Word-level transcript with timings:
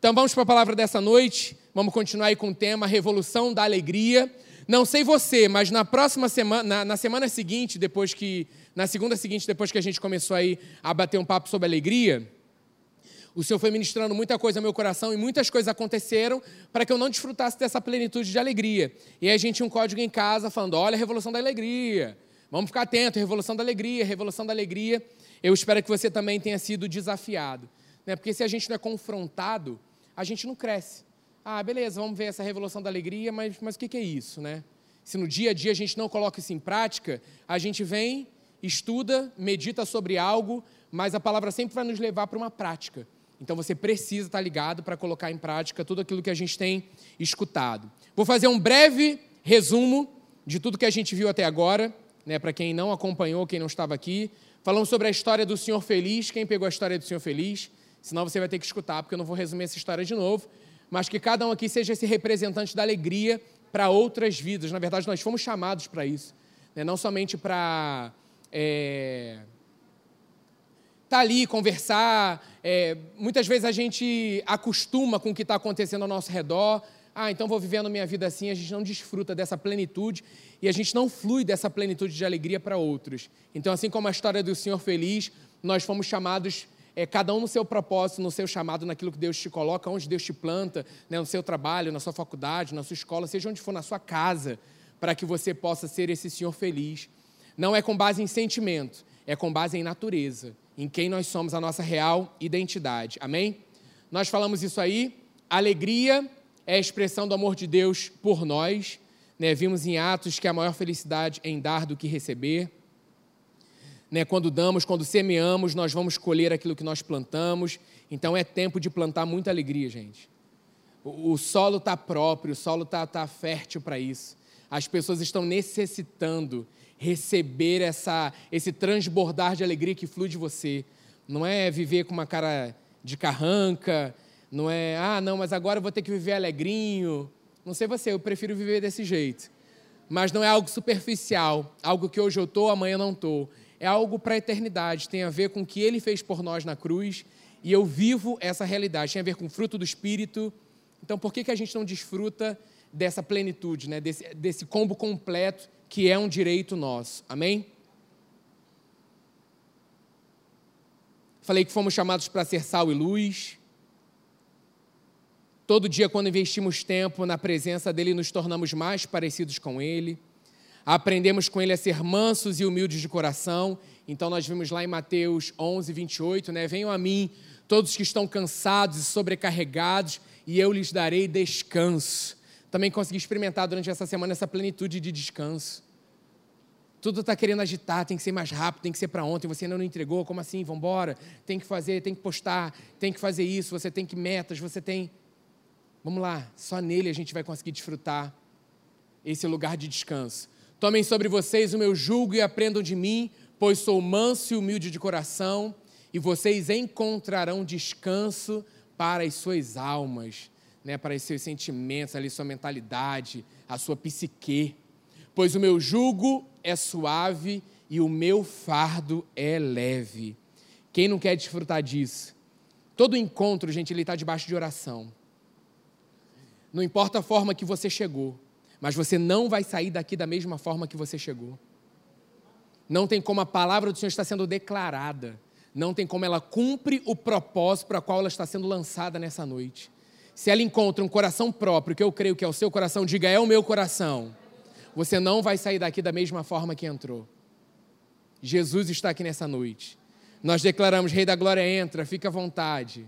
Então 0.00 0.14
vamos 0.14 0.32
para 0.32 0.44
a 0.44 0.46
palavra 0.46 0.74
dessa 0.74 0.98
noite. 0.98 1.54
Vamos 1.74 1.92
continuar 1.92 2.28
aí 2.28 2.34
com 2.34 2.48
o 2.48 2.54
tema 2.54 2.86
Revolução 2.86 3.52
da 3.52 3.64
Alegria. 3.64 4.34
Não 4.66 4.86
sei 4.86 5.04
você, 5.04 5.46
mas 5.46 5.70
na 5.70 5.84
próxima 5.84 6.26
semana, 6.26 6.62
na, 6.62 6.84
na, 6.86 6.96
semana 6.96 7.28
seguinte, 7.28 7.78
depois 7.78 8.14
que. 8.14 8.46
Na 8.74 8.86
segunda 8.86 9.14
seguinte, 9.14 9.46
depois 9.46 9.70
que 9.70 9.76
a 9.76 9.80
gente 9.82 10.00
começou 10.00 10.34
aí 10.34 10.58
a 10.82 10.94
bater 10.94 11.18
um 11.18 11.24
papo 11.24 11.50
sobre 11.50 11.66
alegria, 11.66 12.26
o 13.34 13.44
Senhor 13.44 13.58
foi 13.58 13.70
ministrando 13.70 14.14
muita 14.14 14.38
coisa 14.38 14.58
no 14.58 14.62
meu 14.62 14.72
coração 14.72 15.12
e 15.12 15.18
muitas 15.18 15.50
coisas 15.50 15.68
aconteceram 15.68 16.42
para 16.72 16.86
que 16.86 16.92
eu 16.94 16.96
não 16.96 17.10
desfrutasse 17.10 17.58
dessa 17.58 17.78
plenitude 17.78 18.32
de 18.32 18.38
alegria. 18.38 18.90
E 19.20 19.28
aí 19.28 19.34
a 19.34 19.38
gente 19.38 19.56
tinha 19.56 19.66
um 19.66 19.70
código 19.70 20.00
em 20.00 20.08
casa 20.08 20.48
falando: 20.48 20.78
olha 20.78 20.96
revolução 20.96 21.30
da 21.30 21.38
alegria. 21.38 22.16
Vamos 22.50 22.70
ficar 22.70 22.82
atento, 22.82 23.18
revolução 23.18 23.54
da 23.54 23.62
alegria, 23.62 24.02
revolução 24.02 24.46
da 24.46 24.52
alegria. 24.54 25.06
Eu 25.42 25.52
espero 25.52 25.82
que 25.82 25.90
você 25.90 26.10
também 26.10 26.40
tenha 26.40 26.58
sido 26.58 26.88
desafiado. 26.88 27.68
Né? 28.06 28.16
Porque 28.16 28.32
se 28.32 28.42
a 28.42 28.48
gente 28.48 28.66
não 28.66 28.76
é 28.76 28.78
confrontado, 28.78 29.78
a 30.20 30.24
gente 30.24 30.46
não 30.46 30.54
cresce. 30.54 31.02
Ah, 31.42 31.62
beleza, 31.62 31.98
vamos 31.98 32.18
ver 32.18 32.24
essa 32.24 32.42
revolução 32.42 32.82
da 32.82 32.90
alegria, 32.90 33.32
mas, 33.32 33.56
mas 33.58 33.74
o 33.74 33.78
que, 33.78 33.88
que 33.88 33.96
é 33.96 34.02
isso, 34.02 34.38
né? 34.38 34.62
Se 35.02 35.16
no 35.16 35.26
dia 35.26 35.52
a 35.52 35.54
dia 35.54 35.70
a 35.70 35.74
gente 35.74 35.96
não 35.96 36.10
coloca 36.10 36.38
isso 36.38 36.52
em 36.52 36.58
prática, 36.58 37.22
a 37.48 37.56
gente 37.56 37.82
vem, 37.82 38.28
estuda, 38.62 39.32
medita 39.38 39.86
sobre 39.86 40.18
algo, 40.18 40.62
mas 40.90 41.14
a 41.14 41.20
palavra 41.20 41.50
sempre 41.50 41.74
vai 41.74 41.84
nos 41.84 41.98
levar 41.98 42.26
para 42.26 42.36
uma 42.36 42.50
prática. 42.50 43.08
Então 43.40 43.56
você 43.56 43.74
precisa 43.74 44.28
estar 44.28 44.42
ligado 44.42 44.82
para 44.82 44.94
colocar 44.94 45.30
em 45.30 45.38
prática 45.38 45.86
tudo 45.86 46.02
aquilo 46.02 46.22
que 46.22 46.28
a 46.28 46.34
gente 46.34 46.58
tem 46.58 46.84
escutado. 47.18 47.90
Vou 48.14 48.26
fazer 48.26 48.46
um 48.46 48.58
breve 48.58 49.18
resumo 49.42 50.06
de 50.46 50.60
tudo 50.60 50.76
que 50.76 50.84
a 50.84 50.90
gente 50.90 51.14
viu 51.14 51.30
até 51.30 51.44
agora, 51.44 51.94
né, 52.26 52.38
para 52.38 52.52
quem 52.52 52.74
não 52.74 52.92
acompanhou, 52.92 53.46
quem 53.46 53.58
não 53.58 53.68
estava 53.68 53.94
aqui. 53.94 54.30
Falamos 54.62 54.90
sobre 54.90 55.08
a 55.08 55.10
história 55.10 55.46
do 55.46 55.56
Senhor 55.56 55.80
Feliz. 55.80 56.30
Quem 56.30 56.44
pegou 56.44 56.66
a 56.66 56.68
história 56.68 56.98
do 56.98 57.04
Senhor 57.06 57.20
Feliz? 57.20 57.70
Senão 58.02 58.28
você 58.28 58.38
vai 58.38 58.48
ter 58.48 58.58
que 58.58 58.64
escutar, 58.64 59.02
porque 59.02 59.14
eu 59.14 59.18
não 59.18 59.24
vou 59.24 59.36
resumir 59.36 59.64
essa 59.64 59.76
história 59.76 60.04
de 60.04 60.14
novo. 60.14 60.48
Mas 60.90 61.08
que 61.08 61.20
cada 61.20 61.46
um 61.46 61.50
aqui 61.50 61.68
seja 61.68 61.92
esse 61.92 62.06
representante 62.06 62.74
da 62.74 62.82
alegria 62.82 63.40
para 63.70 63.88
outras 63.88 64.40
vidas. 64.40 64.72
Na 64.72 64.78
verdade, 64.78 65.06
nós 65.06 65.20
fomos 65.20 65.40
chamados 65.40 65.86
para 65.86 66.04
isso. 66.04 66.34
Né? 66.74 66.82
Não 66.82 66.96
somente 66.96 67.36
para. 67.36 68.12
É 68.52 69.38
estar 71.10 71.16
tá 71.16 71.22
ali, 71.22 71.44
conversar. 71.44 72.40
É, 72.62 72.96
muitas 73.18 73.48
vezes 73.48 73.64
a 73.64 73.72
gente 73.72 74.44
acostuma 74.46 75.18
com 75.18 75.30
o 75.30 75.34
que 75.34 75.42
está 75.42 75.56
acontecendo 75.56 76.02
ao 76.02 76.08
nosso 76.08 76.30
redor. 76.30 76.80
Ah, 77.12 77.32
então 77.32 77.48
vou 77.48 77.58
vivendo 77.58 77.90
minha 77.90 78.06
vida 78.06 78.28
assim. 78.28 78.48
A 78.48 78.54
gente 78.54 78.70
não 78.72 78.80
desfruta 78.80 79.34
dessa 79.34 79.58
plenitude 79.58 80.22
e 80.62 80.68
a 80.68 80.72
gente 80.72 80.94
não 80.94 81.08
flui 81.08 81.42
dessa 81.42 81.68
plenitude 81.68 82.14
de 82.14 82.24
alegria 82.24 82.60
para 82.60 82.76
outros. 82.76 83.28
Então, 83.52 83.72
assim 83.72 83.90
como 83.90 84.06
a 84.06 84.12
história 84.12 84.40
do 84.40 84.54
Senhor 84.54 84.78
Feliz, 84.78 85.32
nós 85.60 85.82
fomos 85.82 86.06
chamados, 86.06 86.68
é, 87.02 87.06
cada 87.06 87.34
um 87.34 87.40
no 87.40 87.48
seu 87.48 87.64
propósito, 87.64 88.22
no 88.22 88.30
seu 88.30 88.46
chamado, 88.46 88.84
naquilo 88.84 89.12
que 89.12 89.18
Deus 89.18 89.38
te 89.38 89.48
coloca, 89.48 89.88
onde 89.88 90.08
Deus 90.08 90.22
te 90.22 90.32
planta, 90.32 90.84
né, 91.08 91.18
no 91.18 91.26
seu 91.26 91.42
trabalho, 91.42 91.92
na 91.92 92.00
sua 92.00 92.12
faculdade, 92.12 92.74
na 92.74 92.82
sua 92.82 92.94
escola, 92.94 93.26
seja 93.26 93.48
onde 93.48 93.60
for, 93.60 93.72
na 93.72 93.82
sua 93.82 93.98
casa, 93.98 94.58
para 95.00 95.14
que 95.14 95.24
você 95.24 95.54
possa 95.54 95.88
ser 95.88 96.10
esse 96.10 96.28
Senhor 96.28 96.52
feliz. 96.52 97.08
Não 97.56 97.74
é 97.74 97.82
com 97.82 97.96
base 97.96 98.22
em 98.22 98.26
sentimento, 98.26 99.04
é 99.26 99.34
com 99.34 99.52
base 99.52 99.78
em 99.78 99.82
natureza 99.82 100.56
em 100.80 100.88
quem 100.88 101.10
nós 101.10 101.26
somos, 101.26 101.52
a 101.52 101.60
nossa 101.60 101.82
real 101.82 102.34
identidade. 102.40 103.18
Amém? 103.20 103.58
Nós 104.10 104.28
falamos 104.30 104.62
isso 104.62 104.80
aí. 104.80 105.14
Alegria 105.50 106.26
é 106.66 106.76
a 106.76 106.78
expressão 106.78 107.28
do 107.28 107.34
amor 107.34 107.54
de 107.54 107.66
Deus 107.66 108.08
por 108.08 108.46
nós. 108.46 108.98
Né? 109.38 109.54
Vimos 109.54 109.86
em 109.86 109.98
Atos 109.98 110.38
que 110.38 110.48
a 110.48 110.54
maior 110.54 110.72
felicidade 110.72 111.38
é 111.44 111.50
em 111.50 111.60
dar 111.60 111.84
do 111.84 111.98
que 111.98 112.08
receber. 112.08 112.70
Né? 114.10 114.24
Quando 114.24 114.50
damos, 114.50 114.84
quando 114.84 115.04
semeamos, 115.04 115.74
nós 115.74 115.92
vamos 115.92 116.18
colher 116.18 116.52
aquilo 116.52 116.74
que 116.74 116.84
nós 116.84 117.02
plantamos. 117.02 117.78
Então 118.10 118.36
é 118.36 118.42
tempo 118.42 118.80
de 118.80 118.90
plantar 118.90 119.24
muita 119.24 119.50
alegria, 119.50 119.88
gente. 119.88 120.28
O, 121.04 121.32
o 121.32 121.38
solo 121.38 121.78
está 121.78 121.96
próprio, 121.96 122.52
o 122.52 122.56
solo 122.56 122.82
está 122.82 123.06
tá 123.06 123.26
fértil 123.26 123.80
para 123.80 123.98
isso. 123.98 124.36
As 124.70 124.86
pessoas 124.86 125.20
estão 125.20 125.44
necessitando 125.44 126.66
receber 126.96 127.80
essa, 127.80 128.32
esse 128.52 128.72
transbordar 128.72 129.56
de 129.56 129.64
alegria 129.64 129.94
que 129.94 130.06
flui 130.06 130.28
de 130.28 130.36
você. 130.36 130.84
Não 131.26 131.46
é 131.46 131.70
viver 131.70 132.04
com 132.04 132.12
uma 132.12 132.26
cara 132.26 132.76
de 133.02 133.16
carranca, 133.16 134.14
não 134.50 134.70
é, 134.70 134.96
ah, 134.98 135.20
não, 135.20 135.38
mas 135.38 135.52
agora 135.52 135.78
eu 135.78 135.82
vou 135.82 135.90
ter 135.90 136.02
que 136.02 136.10
viver 136.10 136.32
alegrinho. 136.32 137.30
Não 137.64 137.72
sei 137.72 137.86
você, 137.86 138.12
eu 138.12 138.18
prefiro 138.18 138.54
viver 138.54 138.80
desse 138.80 139.04
jeito. 139.04 139.50
Mas 140.08 140.32
não 140.32 140.42
é 140.42 140.48
algo 140.48 140.68
superficial, 140.68 141.74
algo 141.82 142.08
que 142.08 142.20
hoje 142.20 142.38
eu 142.38 142.44
estou, 142.44 142.68
amanhã 142.68 142.98
não 142.98 143.12
estou. 143.12 143.48
É 143.80 143.86
algo 143.86 144.18
para 144.18 144.34
a 144.34 144.36
eternidade, 144.36 145.08
tem 145.08 145.22
a 145.22 145.30
ver 145.30 145.48
com 145.50 145.62
o 145.62 145.66
que 145.66 145.80
ele 145.80 145.98
fez 145.98 146.22
por 146.22 146.42
nós 146.42 146.64
na 146.64 146.76
cruz 146.76 147.24
e 147.64 147.72
eu 147.72 147.84
vivo 147.84 148.36
essa 148.40 148.64
realidade. 148.64 149.14
Tem 149.14 149.20
a 149.20 149.24
ver 149.24 149.34
com 149.34 149.46
o 149.46 149.50
fruto 149.50 149.76
do 149.76 149.84
Espírito. 149.84 150.52
Então, 151.02 151.18
por 151.18 151.32
que, 151.32 151.42
que 151.42 151.50
a 151.50 151.56
gente 151.56 151.74
não 151.74 151.84
desfruta 151.84 152.58
dessa 152.92 153.22
plenitude, 153.22 153.88
né? 153.88 154.00
desse, 154.00 154.34
desse 154.34 154.66
combo 154.66 154.94
completo 154.94 155.68
que 155.88 156.08
é 156.08 156.18
um 156.18 156.28
direito 156.28 156.76
nosso. 156.76 157.24
Amém? 157.28 157.66
Falei 161.42 161.64
que 161.64 161.72
fomos 161.72 161.94
chamados 161.94 162.28
para 162.28 162.44
ser 162.44 162.62
sal 162.62 162.92
e 162.92 162.94
luz. 162.94 163.58
Todo 165.66 165.88
dia, 165.88 166.08
quando 166.08 166.28
investimos 166.28 166.84
tempo 166.84 167.24
na 167.26 167.38
presença 167.38 167.92
dele, 167.92 168.14
nos 168.14 168.30
tornamos 168.30 168.72
mais 168.72 169.06
parecidos 169.06 169.58
com 169.58 169.80
ele. 169.80 170.18
Aprendemos 170.84 171.48
com 171.48 171.60
ele 171.60 171.72
a 171.72 171.76
ser 171.76 172.02
mansos 172.02 172.60
e 172.60 172.64
humildes 172.64 173.00
de 173.00 173.08
coração. 173.08 173.78
Então, 174.06 174.28
nós 174.30 174.46
vimos 174.46 174.70
lá 174.70 174.82
em 174.82 174.86
Mateus 174.86 175.52
11, 175.58 175.92
28, 175.92 176.52
né? 176.52 176.66
Venham 176.66 176.90
a 176.90 176.98
mim, 176.98 177.30
todos 177.68 177.96
que 177.96 178.02
estão 178.02 178.26
cansados 178.26 178.98
e 178.98 179.04
sobrecarregados, 179.04 180.20
e 180.46 180.58
eu 180.58 180.72
lhes 180.72 180.90
darei 180.90 181.28
descanso 181.28 182.40
também 182.70 182.90
consegui 182.90 183.18
experimentar 183.18 183.66
durante 183.66 183.90
essa 183.90 184.06
semana 184.06 184.32
essa 184.32 184.46
plenitude 184.46 185.00
de 185.00 185.10
descanso. 185.10 185.82
Tudo 187.00 187.20
está 187.20 187.34
querendo 187.34 187.60
agitar, 187.60 188.04
tem 188.04 188.16
que 188.16 188.22
ser 188.22 188.30
mais 188.30 188.50
rápido, 188.50 188.82
tem 188.82 188.92
que 188.92 188.98
ser 188.98 189.08
para 189.08 189.24
ontem, 189.24 189.48
você 189.48 189.64
ainda 189.64 189.76
não 189.76 189.84
entregou, 189.84 190.24
como 190.24 190.38
assim? 190.38 190.62
Vamos 190.62 190.78
embora, 190.78 191.16
tem 191.46 191.58
que 191.58 191.66
fazer, 191.66 192.02
tem 192.02 192.14
que 192.14 192.20
postar, 192.20 192.74
tem 192.98 193.12
que 193.12 193.18
fazer 193.18 193.42
isso, 193.42 193.70
você 193.70 193.90
tem 193.90 194.06
que 194.06 194.14
metas, 194.14 194.58
você 194.58 194.80
tem. 194.80 195.10
Vamos 196.04 196.20
lá, 196.20 196.46
só 196.56 196.80
nele 196.80 197.08
a 197.08 197.14
gente 197.14 197.34
vai 197.34 197.42
conseguir 197.42 197.72
desfrutar 197.72 198.32
esse 199.24 199.46
lugar 199.46 199.76
de 199.76 199.88
descanso. 199.88 200.48
Tomem 200.80 201.04
sobre 201.04 201.28
vocês 201.28 201.72
o 201.72 201.78
meu 201.78 201.94
jugo 201.94 202.34
e 202.34 202.40
aprendam 202.40 202.82
de 202.82 202.96
mim, 202.96 203.30
pois 203.58 203.78
sou 203.78 204.00
manso 204.00 204.54
e 204.54 204.56
humilde 204.56 204.90
de 204.90 204.98
coração, 204.98 205.72
e 206.12 206.18
vocês 206.18 206.68
encontrarão 206.68 207.64
descanso 207.64 208.64
para 208.96 209.22
as 209.22 209.34
suas 209.34 209.76
almas 209.76 210.50
né, 210.84 210.96
para 210.96 211.14
os 211.14 211.22
seus 211.22 211.42
sentimentos, 211.42 212.16
ali, 212.16 212.30
sua 212.30 212.44
mentalidade, 212.44 213.44
a 213.68 213.78
sua 213.78 213.96
psique. 213.96 214.74
Pois 215.34 215.54
o 215.54 215.60
meu 215.60 215.78
jugo 215.78 216.44
é 216.62 216.74
suave 216.74 217.62
e 217.88 218.00
o 218.00 218.08
meu 218.08 218.42
fardo 218.42 219.26
é 219.36 219.58
leve. 219.58 220.36
Quem 220.92 221.08
não 221.08 221.18
quer 221.18 221.36
desfrutar 221.36 221.82
disso? 221.82 222.34
Todo 222.96 223.16
encontro, 223.16 223.70
gente, 223.70 223.92
ele 223.92 224.02
está 224.02 224.16
debaixo 224.16 224.46
de 224.46 224.54
oração. 224.54 225.12
Não 226.72 226.82
importa 226.82 227.18
a 227.18 227.22
forma 227.22 227.54
que 227.54 227.64
você 227.64 227.88
chegou, 227.88 228.38
mas 228.80 228.94
você 228.94 229.18
não 229.18 229.48
vai 229.48 229.62
sair 229.62 229.90
daqui 229.90 230.16
da 230.16 230.26
mesma 230.26 230.58
forma 230.58 230.86
que 230.86 230.96
você 230.96 231.18
chegou. 231.18 231.58
Não 232.88 233.06
tem 233.06 233.20
como 233.20 233.40
a 233.40 233.46
palavra 233.46 233.92
do 233.92 233.98
Senhor 233.98 234.08
está 234.08 234.24
sendo 234.24 234.46
declarada. 234.46 235.38
Não 235.74 235.94
tem 235.94 236.06
como 236.06 236.24
ela 236.24 236.40
cumpre 236.40 237.02
o 237.04 237.14
propósito 237.14 237.88
para 237.88 237.98
o 237.98 238.02
qual 238.02 238.18
ela 238.18 238.28
está 238.28 238.44
sendo 238.44 238.66
lançada 238.66 239.18
nessa 239.18 239.46
noite 239.46 239.90
se 240.40 240.50
ela 240.50 240.62
encontra 240.62 241.04
um 241.04 241.08
coração 241.08 241.52
próprio, 241.52 241.94
que 241.94 242.02
eu 242.02 242.10
creio 242.10 242.34
que 242.34 242.42
é 242.42 242.48
o 242.48 242.52
seu 242.54 242.70
coração, 242.70 243.04
diga 243.04 243.28
é 243.28 243.38
o 243.38 243.46
meu 243.46 243.62
coração, 243.62 244.34
você 244.96 245.20
não 245.20 245.42
vai 245.42 245.58
sair 245.58 245.78
daqui 245.78 246.00
da 246.00 246.12
mesma 246.12 246.42
forma 246.42 246.74
que 246.74 246.86
entrou. 246.86 247.28
Jesus 248.40 248.88
está 248.88 249.10
aqui 249.10 249.22
nessa 249.22 249.46
noite. 249.46 249.98
Nós 250.42 250.62
declaramos: 250.62 251.12
Rei 251.12 251.26
da 251.26 251.36
Glória, 251.36 251.68
entra, 251.68 252.06
fica 252.06 252.28
à 252.28 252.30
vontade. 252.30 253.06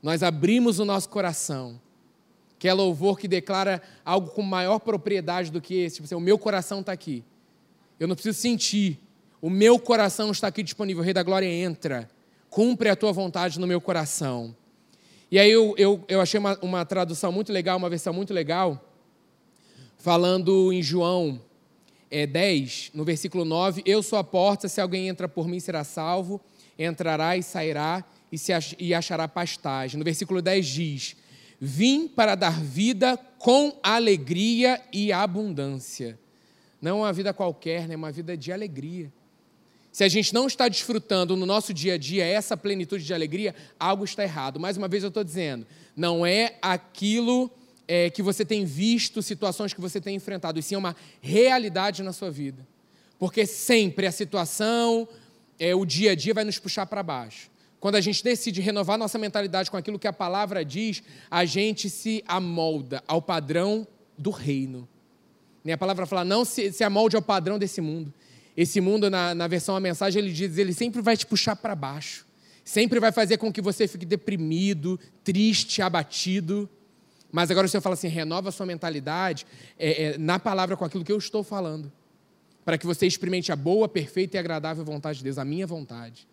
Nós 0.00 0.22
abrimos 0.22 0.78
o 0.78 0.84
nosso 0.84 1.08
coração. 1.08 1.80
Que 2.60 2.68
é 2.68 2.72
louvor 2.72 3.18
que 3.18 3.26
declara 3.26 3.82
algo 4.04 4.30
com 4.30 4.42
maior 4.42 4.78
propriedade 4.78 5.50
do 5.50 5.60
que 5.60 5.74
esse. 5.74 5.96
Tipo 5.96 6.04
assim, 6.04 6.14
o 6.14 6.20
meu 6.20 6.38
coração 6.38 6.80
está 6.80 6.92
aqui. 6.92 7.24
Eu 7.98 8.06
não 8.06 8.14
preciso 8.14 8.38
sentir. 8.38 9.00
O 9.42 9.50
meu 9.50 9.78
coração 9.78 10.30
está 10.30 10.46
aqui 10.46 10.62
disponível. 10.62 11.02
Rei 11.02 11.12
da 11.12 11.22
Glória, 11.22 11.46
entra. 11.46 12.08
Cumpre 12.48 12.88
a 12.88 12.94
tua 12.94 13.12
vontade 13.12 13.58
no 13.58 13.66
meu 13.66 13.80
coração. 13.80 14.54
E 15.30 15.38
aí 15.38 15.50
eu, 15.50 15.74
eu, 15.78 16.04
eu 16.06 16.20
achei 16.20 16.38
uma, 16.38 16.58
uma 16.60 16.84
tradução 16.84 17.32
muito 17.32 17.52
legal, 17.52 17.78
uma 17.78 17.88
versão 17.88 18.12
muito 18.12 18.34
legal, 18.34 18.84
falando 19.96 20.72
em 20.72 20.82
João 20.82 21.40
é, 22.10 22.26
10, 22.26 22.90
no 22.92 23.04
versículo 23.04 23.44
9: 23.44 23.82
Eu 23.86 24.02
sou 24.02 24.18
a 24.18 24.24
porta, 24.24 24.68
se 24.68 24.80
alguém 24.80 25.08
entra 25.08 25.28
por 25.28 25.48
mim 25.48 25.60
será 25.60 25.84
salvo, 25.84 26.40
entrará 26.78 27.36
e 27.36 27.42
sairá 27.42 28.04
e, 28.30 28.36
se 28.36 28.52
ach, 28.52 28.74
e 28.78 28.92
achará 28.92 29.28
pastagem. 29.28 29.98
No 29.98 30.04
versículo 30.04 30.42
10 30.42 30.66
diz: 30.66 31.16
Vim 31.60 32.08
para 32.08 32.34
dar 32.34 32.58
vida 32.58 33.18
com 33.38 33.78
alegria 33.82 34.80
e 34.90 35.12
abundância. 35.12 36.18
Não 36.80 37.00
uma 37.00 37.12
vida 37.12 37.34
qualquer, 37.34 37.86
né? 37.86 37.94
uma 37.94 38.10
vida 38.10 38.34
de 38.36 38.50
alegria. 38.50 39.12
se 39.92 40.04
a 40.04 40.08
gente 40.08 40.32
não 40.32 40.46
está 40.46 40.68
desfrutando 40.68 41.36
no 41.36 41.44
nosso 41.44 41.74
dia 41.74 41.94
a 41.94 41.98
dia 41.98 42.24
essa 42.24 42.56
plenitude 42.56 43.04
de 43.04 43.12
alegria, 43.12 43.54
algo 43.78 44.04
está 44.04 44.22
errado. 44.22 44.58
Mais 44.58 44.76
uma 44.76 44.88
vez 44.88 45.02
eu 45.02 45.08
estou 45.08 45.22
dizendo, 45.22 45.66
não 45.94 46.24
é 46.24 46.56
aquilo 46.62 47.50
é, 47.86 48.08
que 48.08 48.22
você 48.22 48.44
tem 48.44 48.64
visto, 48.64 49.20
situações 49.20 49.74
que 49.74 49.80
você 49.80 50.00
tem 50.00 50.14
enfrentado, 50.14 50.58
e 50.58 50.62
sim 50.62 50.76
é 50.76 50.78
uma 50.78 50.96
realidade 51.20 52.02
na 52.02 52.12
sua 52.12 52.30
vida. 52.30 52.66
Porque 53.18 53.44
sempre 53.44 54.06
a 54.06 54.12
situação, 54.12 55.06
é, 55.58 55.74
o 55.74 55.84
dia 55.84 56.12
a 56.12 56.14
dia 56.14 56.32
vai 56.32 56.44
nos 56.44 56.58
puxar 56.58 56.86
para 56.86 57.02
baixo. 57.02 57.49
Quando 57.80 57.94
a 57.94 58.00
gente 58.00 58.22
decide 58.22 58.60
renovar 58.60 58.98
nossa 58.98 59.18
mentalidade 59.18 59.70
com 59.70 59.76
aquilo 59.76 59.98
que 59.98 60.06
a 60.06 60.12
palavra 60.12 60.62
diz, 60.62 61.02
a 61.30 61.46
gente 61.46 61.88
se 61.88 62.22
amolda 62.28 63.02
ao 63.08 63.22
padrão 63.22 63.86
do 64.18 64.30
reino. 64.30 64.86
a 65.66 65.78
palavra 65.78 66.04
fala, 66.04 66.22
não 66.22 66.44
se, 66.44 66.70
se 66.72 66.84
amolde 66.84 67.16
ao 67.16 67.22
padrão 67.22 67.58
desse 67.58 67.80
mundo. 67.80 68.12
Esse 68.54 68.80
mundo, 68.82 69.08
na, 69.08 69.34
na 69.34 69.48
versão 69.48 69.74
a 69.74 69.80
mensagem, 69.80 70.22
ele 70.22 70.32
diz, 70.32 70.58
ele 70.58 70.74
sempre 70.74 71.00
vai 71.00 71.16
te 71.16 71.24
puxar 71.24 71.56
para 71.56 71.74
baixo. 71.74 72.26
Sempre 72.62 73.00
vai 73.00 73.10
fazer 73.10 73.38
com 73.38 73.50
que 73.50 73.62
você 73.62 73.88
fique 73.88 74.04
deprimido, 74.04 75.00
triste, 75.24 75.80
abatido. 75.80 76.68
Mas 77.32 77.50
agora 77.50 77.66
o 77.66 77.70
Senhor 77.70 77.80
fala 77.80 77.94
assim: 77.94 78.08
renova 78.08 78.50
a 78.50 78.52
sua 78.52 78.66
mentalidade 78.66 79.46
é, 79.78 80.04
é, 80.04 80.18
na 80.18 80.38
palavra 80.38 80.76
com 80.76 80.84
aquilo 80.84 81.04
que 81.04 81.10
eu 81.10 81.18
estou 81.18 81.42
falando. 81.42 81.90
Para 82.62 82.76
que 82.76 82.86
você 82.86 83.06
experimente 83.06 83.50
a 83.50 83.56
boa, 83.56 83.88
perfeita 83.88 84.36
e 84.36 84.38
agradável 84.38 84.84
vontade 84.84 85.18
de 85.18 85.24
Deus, 85.24 85.38
a 85.38 85.44
minha 85.44 85.66
vontade. 85.66 86.28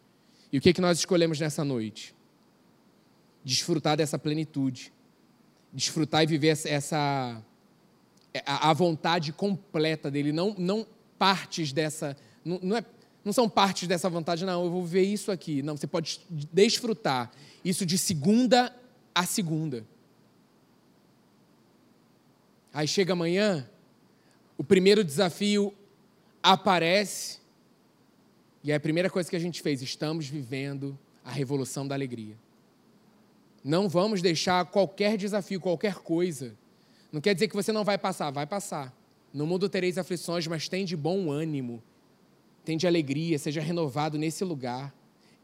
E 0.51 0.57
o 0.57 0.61
que, 0.61 0.69
é 0.69 0.73
que 0.73 0.81
nós 0.81 0.97
escolhemos 0.97 1.39
nessa 1.39 1.63
noite? 1.63 2.15
Desfrutar 3.43 3.97
dessa 3.97 4.17
plenitude. 4.17 4.93
Desfrutar 5.73 6.23
e 6.23 6.25
viver 6.25 6.47
essa, 6.47 7.43
a, 8.45 8.69
a 8.69 8.73
vontade 8.73 9.31
completa 9.31 10.09
dele, 10.09 10.31
não, 10.31 10.55
não 10.57 10.85
partes 11.17 11.71
dessa. 11.71 12.15
Não, 12.43 12.59
não, 12.61 12.77
é, 12.77 12.85
não 13.23 13.33
são 13.33 13.49
partes 13.49 13.87
dessa 13.87 14.09
vontade, 14.09 14.45
não, 14.45 14.65
eu 14.65 14.71
vou 14.71 14.85
ver 14.85 15.03
isso 15.03 15.31
aqui. 15.31 15.61
Não, 15.61 15.75
você 15.75 15.87
pode 15.87 16.21
desfrutar 16.29 17.31
isso 17.63 17.85
de 17.85 17.97
segunda 17.97 18.73
a 19.13 19.25
segunda. 19.25 19.85
Aí 22.73 22.87
chega 22.87 23.13
amanhã, 23.13 23.67
o 24.57 24.63
primeiro 24.63 25.03
desafio 25.03 25.73
aparece, 26.43 27.39
e 28.67 28.73
a 28.73 28.79
primeira 28.81 29.09
coisa 29.09 29.29
que 29.29 29.35
a 29.35 29.39
gente 29.39 29.61
fez: 29.61 29.81
estamos 29.81 30.27
vivendo 30.27 30.99
a 31.23 31.31
revolução 31.31 31.87
da 31.87 31.95
alegria. 31.95 32.35
Não 33.63 33.87
vamos 33.87 34.21
deixar 34.21 34.65
qualquer 34.65 35.15
desafio, 35.15 35.61
qualquer 35.61 35.95
coisa. 35.95 36.53
Não 37.09 37.21
quer 37.21 37.33
dizer 37.33 37.47
que 37.47 37.55
você 37.55 37.71
não 37.71 37.85
vai 37.85 37.97
passar, 37.97 38.29
vai 38.29 38.45
passar. 38.45 38.93
No 39.33 39.47
mundo 39.47 39.69
tereis 39.69 39.97
aflições, 39.97 40.45
mas 40.47 40.67
tem 40.67 40.83
de 40.83 40.97
bom 40.97 41.31
ânimo, 41.31 41.81
tem 42.65 42.75
de 42.75 42.85
alegria, 42.85 43.39
seja 43.39 43.61
renovado 43.61 44.17
nesse 44.17 44.43
lugar. 44.43 44.93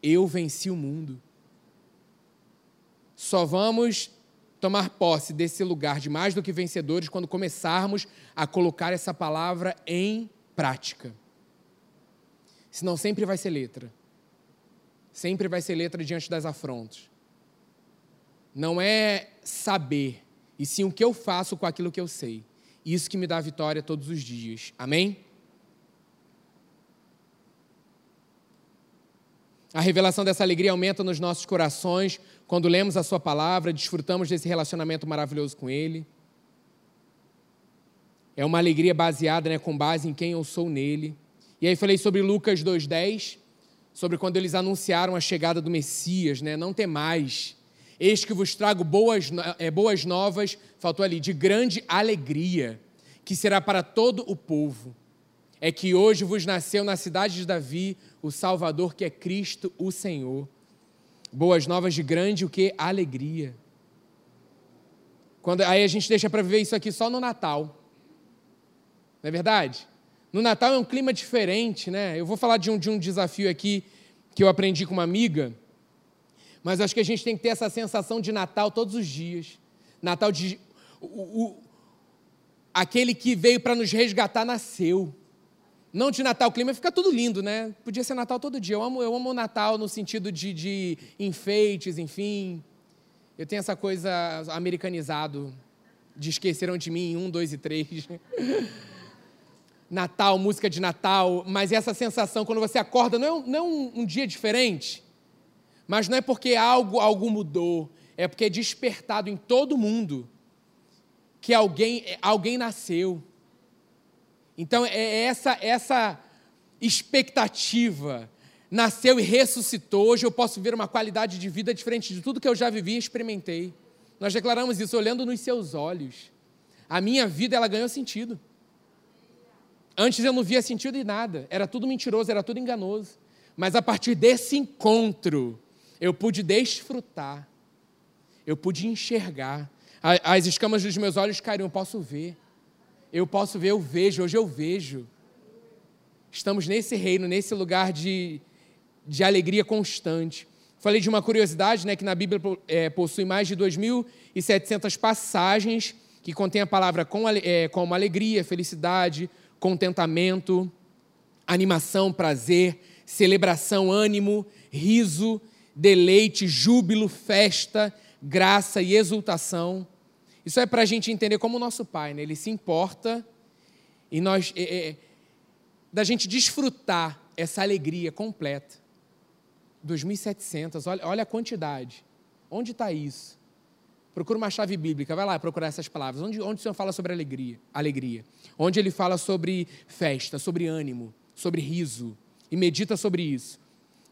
Eu 0.01 0.27
venci 0.27 0.69
o 0.69 0.75
mundo. 0.75 1.21
Só 3.15 3.45
vamos 3.45 4.11
tomar 4.59 4.89
posse 4.89 5.31
desse 5.31 5.63
lugar 5.63 5.97
de 5.97 6.09
mais 6.09 6.33
do 6.33 6.43
que 6.43 6.51
vencedores 6.51 7.07
quando 7.07 7.27
começarmos 7.27 8.05
a 8.35 8.45
colocar 8.45 8.91
essa 8.91 9.13
palavra 9.13 9.77
em 9.87 10.29
prática. 10.57 11.22
Senão 12.73 12.97
sempre 12.97 13.23
vai 13.23 13.37
ser 13.37 13.51
letra. 13.51 13.93
Sempre 15.11 15.47
vai 15.47 15.61
ser 15.61 15.75
letra 15.75 16.03
diante 16.03 16.27
das 16.27 16.43
afrontas. 16.43 17.07
Não 18.53 18.81
é 18.81 19.29
saber, 19.43 20.23
e 20.57 20.65
sim 20.65 20.83
o 20.83 20.91
que 20.91 21.03
eu 21.03 21.13
faço 21.13 21.55
com 21.55 21.67
aquilo 21.67 21.91
que 21.91 22.01
eu 22.01 22.07
sei. 22.07 22.43
Isso 22.83 23.07
que 23.07 23.15
me 23.15 23.27
dá 23.27 23.39
vitória 23.39 23.83
todos 23.83 24.09
os 24.09 24.23
dias. 24.23 24.73
Amém? 24.75 25.19
A 29.71 29.79
revelação 29.79 30.25
dessa 30.25 30.43
alegria 30.43 30.71
aumenta 30.71 31.03
nos 31.03 31.19
nossos 31.19 31.45
corações 31.45 32.19
quando 32.47 32.67
lemos 32.67 32.97
a 32.97 33.03
Sua 33.03 33.19
palavra, 33.19 33.71
desfrutamos 33.71 34.29
desse 34.29 34.47
relacionamento 34.47 35.05
maravilhoso 35.05 35.55
com 35.55 35.69
Ele. 35.69 36.07
É 38.35 38.43
uma 38.43 38.57
alegria 38.57 38.95
baseada, 38.95 39.47
né, 39.47 39.59
com 39.59 39.77
base 39.77 40.09
em 40.09 40.13
quem 40.13 40.31
eu 40.31 40.43
sou 40.43 40.67
nele. 40.71 41.15
E 41.63 41.67
aí 41.67 41.77
falei 41.77 41.97
sobre 41.97 42.21
Lucas 42.21 42.61
2,10, 42.61 43.37
sobre 43.93 44.17
quando 44.17 44.35
eles 44.35 44.53
anunciaram 44.53 45.15
a 45.15 45.21
chegada 45.21 45.61
do 45.61 45.69
Messias, 45.69 46.41
né? 46.41 46.57
Não 46.57 46.73
mais. 46.85 47.55
Eis 47.97 48.25
que 48.25 48.33
vos 48.33 48.53
trago 48.53 48.83
boas, 48.83 49.31
é, 49.57 49.71
boas 49.71 50.03
novas, 50.03 50.57
faltou 50.77 51.05
ali, 51.05 51.21
de 51.21 51.31
grande 51.31 51.81
alegria, 51.87 52.81
que 53.23 53.33
será 53.33 53.61
para 53.61 53.81
todo 53.81 54.29
o 54.29 54.35
povo. 54.35 54.93
É 55.61 55.71
que 55.71 55.95
hoje 55.95 56.25
vos 56.25 56.45
nasceu 56.45 56.83
na 56.83 56.97
cidade 56.97 57.35
de 57.35 57.45
Davi 57.45 57.97
o 58.21 58.29
Salvador, 58.29 58.93
que 58.93 59.05
é 59.05 59.09
Cristo, 59.09 59.71
o 59.77 59.89
Senhor. 59.89 60.49
Boas 61.31 61.65
novas 61.65 61.93
de 61.93 62.03
grande 62.03 62.43
o 62.43 62.49
que? 62.49 62.75
Alegria. 62.77 63.55
Quando, 65.41 65.61
aí 65.61 65.81
a 65.81 65.87
gente 65.87 66.09
deixa 66.09 66.29
para 66.29 66.41
viver 66.41 66.59
isso 66.59 66.75
aqui 66.75 66.91
só 66.91 67.09
no 67.09 67.21
Natal. 67.21 67.81
Não 69.23 69.29
é 69.29 69.31
verdade? 69.31 69.92
No 70.33 70.41
Natal 70.41 70.73
é 70.73 70.77
um 70.77 70.83
clima 70.83 71.13
diferente, 71.13 71.89
né? 71.89 72.19
Eu 72.19 72.25
vou 72.25 72.35
falar 72.35 72.57
de 72.57 72.69
um, 72.69 72.77
de 72.77 72.89
um 72.89 72.99
desafio 72.99 73.49
aqui 73.49 73.85
que 74.35 74.43
eu 74.43 74.49
aprendi 74.49 74.85
com 74.85 74.93
uma 74.93 75.03
amiga 75.03 75.53
mas 76.63 76.79
acho 76.79 76.93
que 76.93 77.01
a 77.01 77.05
gente 77.05 77.23
tem 77.23 77.35
que 77.35 77.43
ter 77.43 77.49
essa 77.49 77.69
sensação 77.69 78.21
de 78.21 78.31
Natal 78.31 78.71
todos 78.71 78.95
os 78.95 79.05
dias. 79.05 79.59
Natal 80.01 80.31
de. 80.31 80.57
O, 81.01 81.07
o, 81.43 81.63
aquele 82.73 83.13
que 83.13 83.35
veio 83.35 83.59
para 83.59 83.75
nos 83.75 83.91
resgatar 83.91 84.45
nasceu. 84.45 85.13
Não 85.91 86.09
de 86.09 86.23
Natal, 86.23 86.49
o 86.49 86.51
clima 86.51 86.73
fica 86.73 86.91
tudo 86.91 87.11
lindo, 87.11 87.43
né? 87.43 87.75
Podia 87.83 88.03
ser 88.03 88.15
Natal 88.15 88.39
todo 88.39 88.59
dia. 88.59 88.75
Eu 88.75 88.81
amo, 88.81 89.03
eu 89.03 89.13
amo 89.13 89.29
o 89.29 89.33
Natal 89.33 89.77
no 89.77 89.87
sentido 89.89 90.31
de, 90.31 90.53
de 90.53 90.97
enfeites, 91.19 91.97
enfim. 91.97 92.63
Eu 93.37 93.45
tenho 93.45 93.59
essa 93.59 93.75
coisa 93.75 94.09
americanizado 94.49 95.53
de 96.15 96.29
esqueceram 96.29 96.77
de 96.77 96.89
mim, 96.89 97.15
um, 97.17 97.29
dois 97.29 97.51
e 97.51 97.57
três. 97.57 98.07
Natal, 99.93 100.39
música 100.39 100.67
de 100.67 100.79
Natal, 100.79 101.43
mas 101.45 101.71
essa 101.71 101.93
sensação 101.93 102.43
quando 102.43 102.59
você 102.59 102.79
acorda, 102.79 103.19
não 103.19 103.27
é 103.27 103.31
um, 103.31 103.47
não 103.47 103.59
é 103.59 103.61
um, 103.61 104.05
dia 104.05 104.25
diferente? 104.25 105.03
Mas 105.87 106.09
não 106.09 106.17
é 106.17 106.21
porque 106.21 106.55
algo, 106.55 106.99
algo 106.99 107.29
mudou, 107.29 107.91
é 108.17 108.27
porque 108.27 108.45
é 108.45 108.49
despertado 108.49 109.29
em 109.29 109.37
todo 109.37 109.77
mundo 109.77 110.27
que 111.39 111.53
alguém, 111.53 112.03
alguém 112.21 112.57
nasceu. 112.57 113.21
Então 114.57 114.83
é 114.83 115.25
essa 115.25 115.57
essa 115.61 116.19
expectativa 116.81 118.29
nasceu 118.71 119.19
e 119.19 119.23
ressuscitou. 119.23 120.07
Hoje 120.07 120.25
eu 120.25 120.31
posso 120.31 120.59
ver 120.59 120.73
uma 120.73 120.87
qualidade 120.87 121.37
de 121.37 121.49
vida 121.49 121.71
diferente 121.71 122.15
de 122.15 122.21
tudo 122.21 122.41
que 122.41 122.47
eu 122.47 122.55
já 122.55 122.71
vivi 122.71 122.93
e 122.93 122.97
experimentei. 122.97 123.71
Nós 124.19 124.33
declaramos 124.33 124.79
isso 124.79 124.97
olhando 124.97 125.23
nos 125.23 125.39
seus 125.39 125.75
olhos. 125.75 126.31
A 126.89 126.99
minha 126.99 127.27
vida 127.27 127.55
ela 127.55 127.67
ganhou 127.67 127.87
sentido. 127.87 128.39
Antes 129.97 130.25
eu 130.25 130.33
não 130.33 130.43
via 130.43 130.61
sentido 130.61 130.97
em 130.97 131.03
nada, 131.03 131.47
era 131.49 131.67
tudo 131.67 131.85
mentiroso, 131.85 132.31
era 132.31 132.41
tudo 132.41 132.59
enganoso. 132.59 133.11
Mas 133.55 133.75
a 133.75 133.81
partir 133.81 134.15
desse 134.15 134.57
encontro, 134.57 135.59
eu 136.01 136.13
pude 136.13 136.41
desfrutar, 136.41 137.47
eu 138.45 138.57
pude 138.57 138.87
enxergar. 138.87 139.69
As 140.01 140.45
escamas 140.45 140.83
dos 140.83 140.97
meus 140.97 141.15
olhos 141.15 141.39
caíram, 141.39 141.65
eu 141.65 141.69
posso 141.69 141.99
ver. 142.01 142.35
Eu 143.11 143.27
posso 143.27 143.59
ver, 143.59 143.69
eu 143.69 143.79
vejo, 143.79 144.23
hoje 144.23 144.35
eu 144.35 144.45
vejo. 144.45 145.07
Estamos 146.31 146.67
nesse 146.67 146.95
reino, 146.95 147.27
nesse 147.27 147.53
lugar 147.53 147.93
de, 147.93 148.41
de 149.07 149.23
alegria 149.23 149.63
constante. 149.63 150.47
Falei 150.79 150.99
de 150.99 151.07
uma 151.07 151.21
curiosidade, 151.21 151.85
né, 151.85 151.95
que 151.95 152.03
na 152.03 152.15
Bíblia 152.15 152.41
é, 152.67 152.89
possui 152.89 153.23
mais 153.23 153.47
de 153.47 153.55
2.700 153.55 154.97
passagens 154.97 155.95
que 156.23 156.33
contém 156.33 156.61
a 156.61 156.67
palavra 156.67 157.05
com, 157.05 157.27
é, 157.29 157.67
como 157.67 157.93
alegria, 157.93 158.43
felicidade, 158.43 159.29
contentamento, 159.63 160.69
animação, 161.47 162.11
prazer, 162.11 162.81
celebração, 163.05 163.89
ânimo, 163.89 164.45
riso, 164.69 165.39
deleite, 165.73 166.49
júbilo, 166.49 167.07
festa, 167.07 167.93
graça 168.21 168.81
e 168.81 168.93
exultação. 168.93 169.87
Isso 170.45 170.59
é 170.59 170.65
para 170.65 170.81
a 170.81 170.85
gente 170.85 171.13
entender 171.13 171.37
como 171.37 171.55
o 171.55 171.59
nosso 171.61 171.85
Pai, 171.85 172.13
né? 172.13 172.23
Ele 172.23 172.35
se 172.35 172.49
importa 172.49 173.25
e 174.11 174.19
nós, 174.19 174.51
é, 174.53 174.89
é, 174.89 174.95
da 175.93 176.03
gente 176.03 176.27
desfrutar 176.27 177.17
essa 177.37 177.61
alegria 177.61 178.11
completa. 178.11 178.75
2.700, 179.87 180.85
olha, 180.87 181.07
olha 181.07 181.23
a 181.23 181.25
quantidade. 181.25 182.03
Onde 182.51 182.71
está 182.71 182.91
isso? 182.91 183.39
Procura 184.13 184.37
uma 184.37 184.49
chave 184.49 184.77
bíblica, 184.77 185.15
vai 185.15 185.25
lá 185.25 185.39
procurar 185.39 185.67
essas 185.67 185.87
palavras. 185.87 186.21
Onde, 186.21 186.39
onde 186.39 186.59
o 186.59 186.61
Senhor 186.61 186.73
fala 186.73 186.91
sobre 186.91 187.11
alegria? 187.11 187.59
Alegria. 187.73 188.23
Onde 188.57 188.79
ele 188.79 188.91
fala 188.91 189.17
sobre 189.17 189.67
festa, 189.87 190.37
sobre 190.37 190.67
ânimo, 190.67 191.13
sobre 191.33 191.61
riso. 191.61 192.15
E 192.51 192.55
medita 192.55 192.95
sobre 192.95 193.23
isso. 193.23 193.59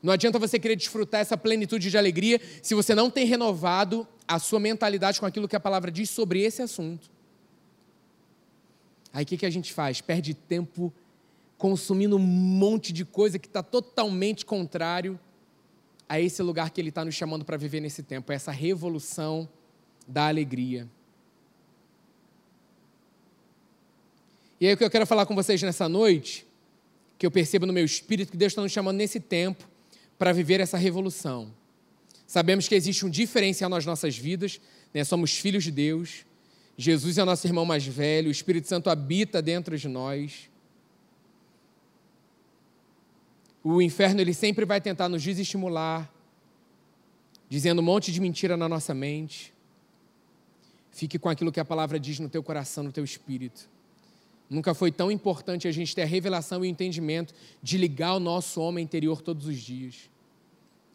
Não 0.01 0.12
adianta 0.12 0.39
você 0.39 0.58
querer 0.58 0.75
desfrutar 0.75 1.22
essa 1.22 1.38
plenitude 1.38 1.91
de 1.91 1.98
alegria 1.98 2.41
se 2.63 2.74
você 2.74 2.96
não 2.96 3.12
tem 3.12 3.25
renovado 3.25 4.08
a 4.27 4.39
sua 4.39 4.60
mentalidade 4.60 5.20
com 5.20 5.27
aquilo 5.27 5.48
que 5.48 5.55
a 5.55 5.60
palavra 5.60 5.91
diz 5.91 6.10
sobre 6.10 6.41
esse 6.41 6.63
assunto. 6.63 7.12
Aí 9.13 9.24
o 9.24 9.27
que, 9.27 9.38
que 9.38 9.46
a 9.46 9.50
gente 9.50 9.72
faz? 9.72 10.01
Perde 10.01 10.34
tempo 10.34 10.91
consumindo 11.58 12.15
um 12.15 12.20
monte 12.20 12.91
de 12.91 13.05
coisa 13.05 13.38
que 13.38 13.46
está 13.46 13.62
totalmente 13.62 14.43
contrário 14.43 15.20
a 16.10 16.20
esse 16.20 16.41
lugar 16.41 16.72
que 16.72 16.81
Ele 16.81 16.89
está 16.89 17.05
nos 17.05 17.13
chamando 17.13 17.46
para 17.46 17.55
viver 17.55 17.79
nesse 17.79 18.01
tempo, 18.01 18.31
essa 18.31 18.51
revolução 18.51 19.48
da 20.12 20.27
alegria. 20.27 20.88
E 24.60 24.68
aí 24.68 24.74
o 24.74 24.77
que 24.77 24.84
eu 24.84 24.91
quero 24.91 25.08
falar 25.08 25.25
com 25.25 25.34
vocês 25.34 25.62
nessa 25.63 25.89
noite, 25.89 26.46
que 27.18 27.25
eu 27.25 27.32
percebo 27.32 27.65
no 27.65 27.74
meu 27.74 27.86
espírito 27.86 28.32
que 28.32 28.38
Deus 28.38 28.51
está 28.51 28.62
nos 28.62 28.72
chamando 28.72 28.98
nesse 28.98 29.20
tempo 29.20 29.68
para 30.20 30.32
viver 30.32 30.60
essa 30.60 30.77
revolução. 30.77 31.51
Sabemos 32.27 32.68
que 32.68 32.75
existe 32.75 33.06
um 33.06 33.10
diferencial 33.10 33.70
nas 33.70 33.86
nossas 33.86 34.18
vidas, 34.18 34.62
né? 34.94 35.03
somos 35.03 35.38
filhos 35.38 35.63
de 35.63 35.72
Deus, 35.72 36.25
Jesus 36.77 37.18
é 37.18 37.24
nosso 37.24 37.46
irmão 37.48 37.65
mais 37.65 37.86
velho, 37.86 38.27
o 38.27 38.32
Espírito 38.32 38.68
Santo 38.68 38.89
habita 38.89 39.41
dentro 39.41 39.77
de 39.77 39.88
nós. 39.88 40.50
O 43.63 43.82
inferno 43.82 44.22
ele 44.22 44.34
sempre 44.34 44.65
vai 44.65 44.82
tentar 44.82 45.10
nos 45.10 45.24
desestimular, 45.24 46.12
dizendo 47.50 47.82
um 47.82 47.86
monte 47.86 48.12
de 48.12 48.20
mentira 48.20 48.56
na 48.56 48.68
nossa 48.68 48.94
mente. 48.94 49.53
Fique 50.91 51.17
com 51.17 51.29
aquilo 51.29 51.51
que 51.51 51.60
a 51.60 51.65
palavra 51.65 52.00
diz 52.00 52.19
no 52.19 52.29
teu 52.29 52.43
coração, 52.43 52.83
no 52.83 52.91
teu 52.91 53.03
espírito. 53.03 53.69
Nunca 54.50 54.74
foi 54.74 54.91
tão 54.91 55.10
importante 55.10 55.67
a 55.67 55.71
gente 55.71 55.95
ter 55.95 56.01
a 56.01 56.05
revelação 56.05 56.63
e 56.63 56.67
o 56.67 56.69
entendimento 56.69 57.33
de 57.63 57.77
ligar 57.77 58.15
o 58.15 58.19
nosso 58.19 58.60
homem 58.60 58.83
interior 58.83 59.21
todos 59.21 59.48
os 59.48 59.57
dias. 59.57 60.10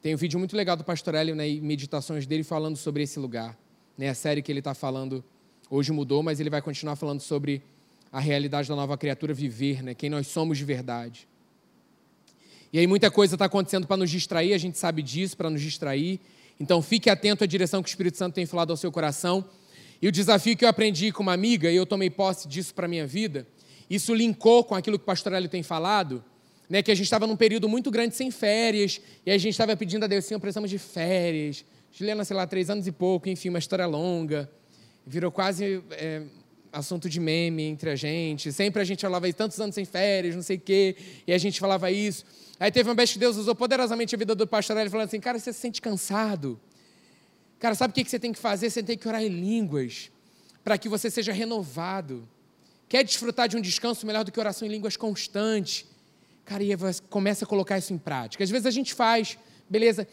Tem 0.02 0.14
um 0.14 0.18
vídeo 0.18 0.38
muito 0.38 0.54
legal 0.54 0.76
do 0.76 0.84
Pastor 0.84 1.14
Hélio 1.14 1.34
né, 1.34 1.48
e 1.48 1.60
meditações 1.60 2.26
dele 2.26 2.44
falando 2.44 2.76
sobre 2.76 3.02
esse 3.02 3.18
lugar. 3.18 3.58
Né, 3.96 4.10
a 4.10 4.14
série 4.14 4.42
que 4.42 4.52
ele 4.52 4.58
está 4.58 4.74
falando 4.74 5.24
hoje 5.70 5.90
mudou, 5.90 6.22
mas 6.22 6.38
ele 6.38 6.50
vai 6.50 6.60
continuar 6.60 6.96
falando 6.96 7.20
sobre 7.20 7.62
a 8.12 8.20
realidade 8.20 8.68
da 8.68 8.76
nova 8.76 8.96
criatura 8.98 9.32
viver, 9.32 9.82
né, 9.82 9.94
quem 9.94 10.10
nós 10.10 10.26
somos 10.26 10.58
de 10.58 10.64
verdade. 10.64 11.26
E 12.72 12.78
aí 12.78 12.86
muita 12.86 13.10
coisa 13.10 13.36
está 13.36 13.46
acontecendo 13.46 13.86
para 13.86 13.96
nos 13.96 14.10
distrair, 14.10 14.52
a 14.52 14.58
gente 14.58 14.76
sabe 14.76 15.02
disso, 15.02 15.34
para 15.34 15.48
nos 15.48 15.62
distrair. 15.62 16.20
Então 16.60 16.82
fique 16.82 17.08
atento 17.08 17.42
à 17.42 17.46
direção 17.46 17.82
que 17.82 17.88
o 17.88 17.90
Espírito 17.90 18.18
Santo 18.18 18.34
tem 18.34 18.44
falado 18.44 18.70
ao 18.70 18.76
seu 18.76 18.92
coração. 18.92 19.44
E 20.00 20.08
o 20.08 20.12
desafio 20.12 20.56
que 20.56 20.64
eu 20.64 20.68
aprendi 20.68 21.10
com 21.12 21.22
uma 21.22 21.32
amiga, 21.32 21.70
e 21.70 21.76
eu 21.76 21.86
tomei 21.86 22.10
posse 22.10 22.46
disso 22.46 22.74
para 22.74 22.86
a 22.86 22.88
minha 22.88 23.06
vida, 23.06 23.46
isso 23.88 24.14
linkou 24.14 24.64
com 24.64 24.74
aquilo 24.74 24.98
que 24.98 25.02
o 25.04 25.06
pastor 25.06 25.32
Hélio 25.32 25.48
tem 25.48 25.62
falado, 25.62 26.24
né, 26.68 26.82
que 26.82 26.90
a 26.90 26.94
gente 26.94 27.06
estava 27.06 27.26
num 27.26 27.36
período 27.36 27.68
muito 27.68 27.90
grande 27.90 28.14
sem 28.14 28.30
férias, 28.30 29.00
e 29.24 29.30
a 29.30 29.38
gente 29.38 29.52
estava 29.52 29.76
pedindo 29.76 30.04
a 30.04 30.06
Deus, 30.06 30.24
Senhor, 30.24 30.40
precisamos 30.40 30.68
de 30.68 30.78
férias. 30.78 31.64
Juliana, 31.92 32.24
sei 32.24 32.36
lá, 32.36 32.46
três 32.46 32.68
anos 32.68 32.86
e 32.86 32.92
pouco, 32.92 33.28
enfim, 33.28 33.48
uma 33.48 33.58
história 33.58 33.86
longa. 33.86 34.50
Virou 35.06 35.30
quase 35.30 35.82
é, 35.92 36.22
assunto 36.72 37.08
de 37.08 37.18
meme 37.18 37.62
entre 37.62 37.90
a 37.90 37.96
gente. 37.96 38.52
Sempre 38.52 38.82
a 38.82 38.84
gente 38.84 39.00
falava 39.00 39.32
tantos 39.32 39.58
anos 39.60 39.74
sem 39.74 39.84
férias, 39.84 40.34
não 40.34 40.42
sei 40.42 40.56
o 40.56 40.60
quê, 40.60 40.96
e 41.26 41.32
a 41.32 41.38
gente 41.38 41.58
falava 41.58 41.90
isso. 41.90 42.24
Aí 42.58 42.70
teve 42.70 42.88
uma 42.88 42.94
vez 42.94 43.12
que 43.12 43.18
Deus 43.18 43.36
usou 43.36 43.54
poderosamente 43.54 44.14
a 44.14 44.18
vida 44.18 44.34
do 44.34 44.46
pastor 44.46 44.76
Hélio, 44.76 44.90
falando 44.90 45.06
assim, 45.06 45.20
cara, 45.20 45.38
você 45.38 45.52
se 45.52 45.58
sente 45.58 45.80
cansado. 45.80 46.60
Cara, 47.58 47.74
sabe 47.74 47.92
o 47.92 47.94
que 47.94 48.08
você 48.08 48.18
tem 48.18 48.32
que 48.32 48.38
fazer? 48.38 48.70
Você 48.70 48.82
tem 48.82 48.98
que 48.98 49.08
orar 49.08 49.22
em 49.22 49.28
línguas 49.28 50.10
para 50.62 50.76
que 50.76 50.88
você 50.88 51.10
seja 51.10 51.32
renovado. 51.32 52.28
Quer 52.88 53.02
desfrutar 53.04 53.48
de 53.48 53.56
um 53.56 53.60
descanso 53.60 54.06
melhor 54.06 54.24
do 54.24 54.30
que 54.30 54.38
oração 54.38 54.66
em 54.66 54.70
línguas 54.70 54.96
constante? 54.96 55.86
Cara, 56.44 56.62
e 56.62 56.70
começa 57.08 57.44
a 57.44 57.48
colocar 57.48 57.78
isso 57.78 57.92
em 57.92 57.98
prática. 57.98 58.44
Às 58.44 58.50
vezes 58.50 58.66
a 58.66 58.70
gente 58.70 58.94
faz, 58.94 59.38
beleza, 59.68 60.06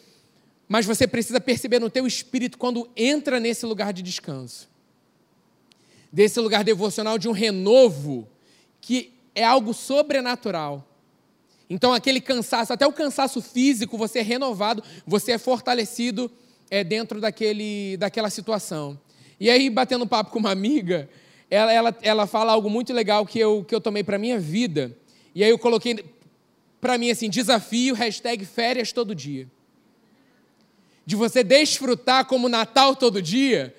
mas 0.68 0.86
você 0.86 1.06
precisa 1.06 1.40
perceber 1.40 1.80
no 1.80 1.90
teu 1.90 2.08
espírito 2.08 2.58
quando 2.58 2.90
entra 2.96 3.40
nesse 3.40 3.66
lugar 3.66 3.94
de 3.94 4.02
descanso. 4.02 4.70
Desse 6.12 6.40
lugar 6.40 6.64
devocional 6.64 7.18
de 7.18 7.28
um 7.28 7.32
renovo 7.32 8.28
que 8.80 9.14
é 9.36 9.44
algo 9.44 9.74
sobrenatural. 9.74 10.88
Então 11.70 11.94
aquele 11.94 12.22
cansaço, 12.22 12.74
até 12.74 12.86
o 12.88 12.94
cansaço 12.94 13.42
físico, 13.42 13.98
você 13.98 14.20
é 14.20 14.22
renovado, 14.22 14.84
você 15.06 15.34
é 15.34 15.38
fortalecido 15.38 16.32
é, 16.74 16.84
dentro 16.84 17.22
daquele, 17.22 17.98
daquela 17.98 18.32
situação. 18.32 19.00
E 19.40 19.48
aí, 19.48 19.70
batendo 19.70 20.08
papo 20.08 20.32
com 20.32 20.40
uma 20.40 20.50
amiga, 20.50 21.08
ela, 21.48 21.72
ela, 21.72 21.98
ela 22.02 22.26
fala 22.26 22.52
algo 22.52 22.68
muito 22.68 22.92
legal 22.92 23.28
que 23.28 23.38
eu, 23.38 23.64
que 23.64 23.76
eu 23.76 23.80
tomei 23.80 24.04
para 24.04 24.18
minha 24.18 24.40
vida. 24.40 24.98
E 25.36 25.44
aí 25.44 25.52
eu 25.52 25.60
coloquei 25.60 26.04
para 26.82 26.98
mim 26.98 27.12
assim, 27.12 27.30
desafio, 27.30 27.94
hashtag 27.94 28.44
férias 28.44 28.92
todo 28.92 29.14
dia. 29.14 29.48
De 31.06 31.16
você 31.16 31.44
desfrutar 31.44 32.26
como 32.26 32.50
Natal 32.50 32.96
todo 32.96 33.22
dia, 33.22 33.76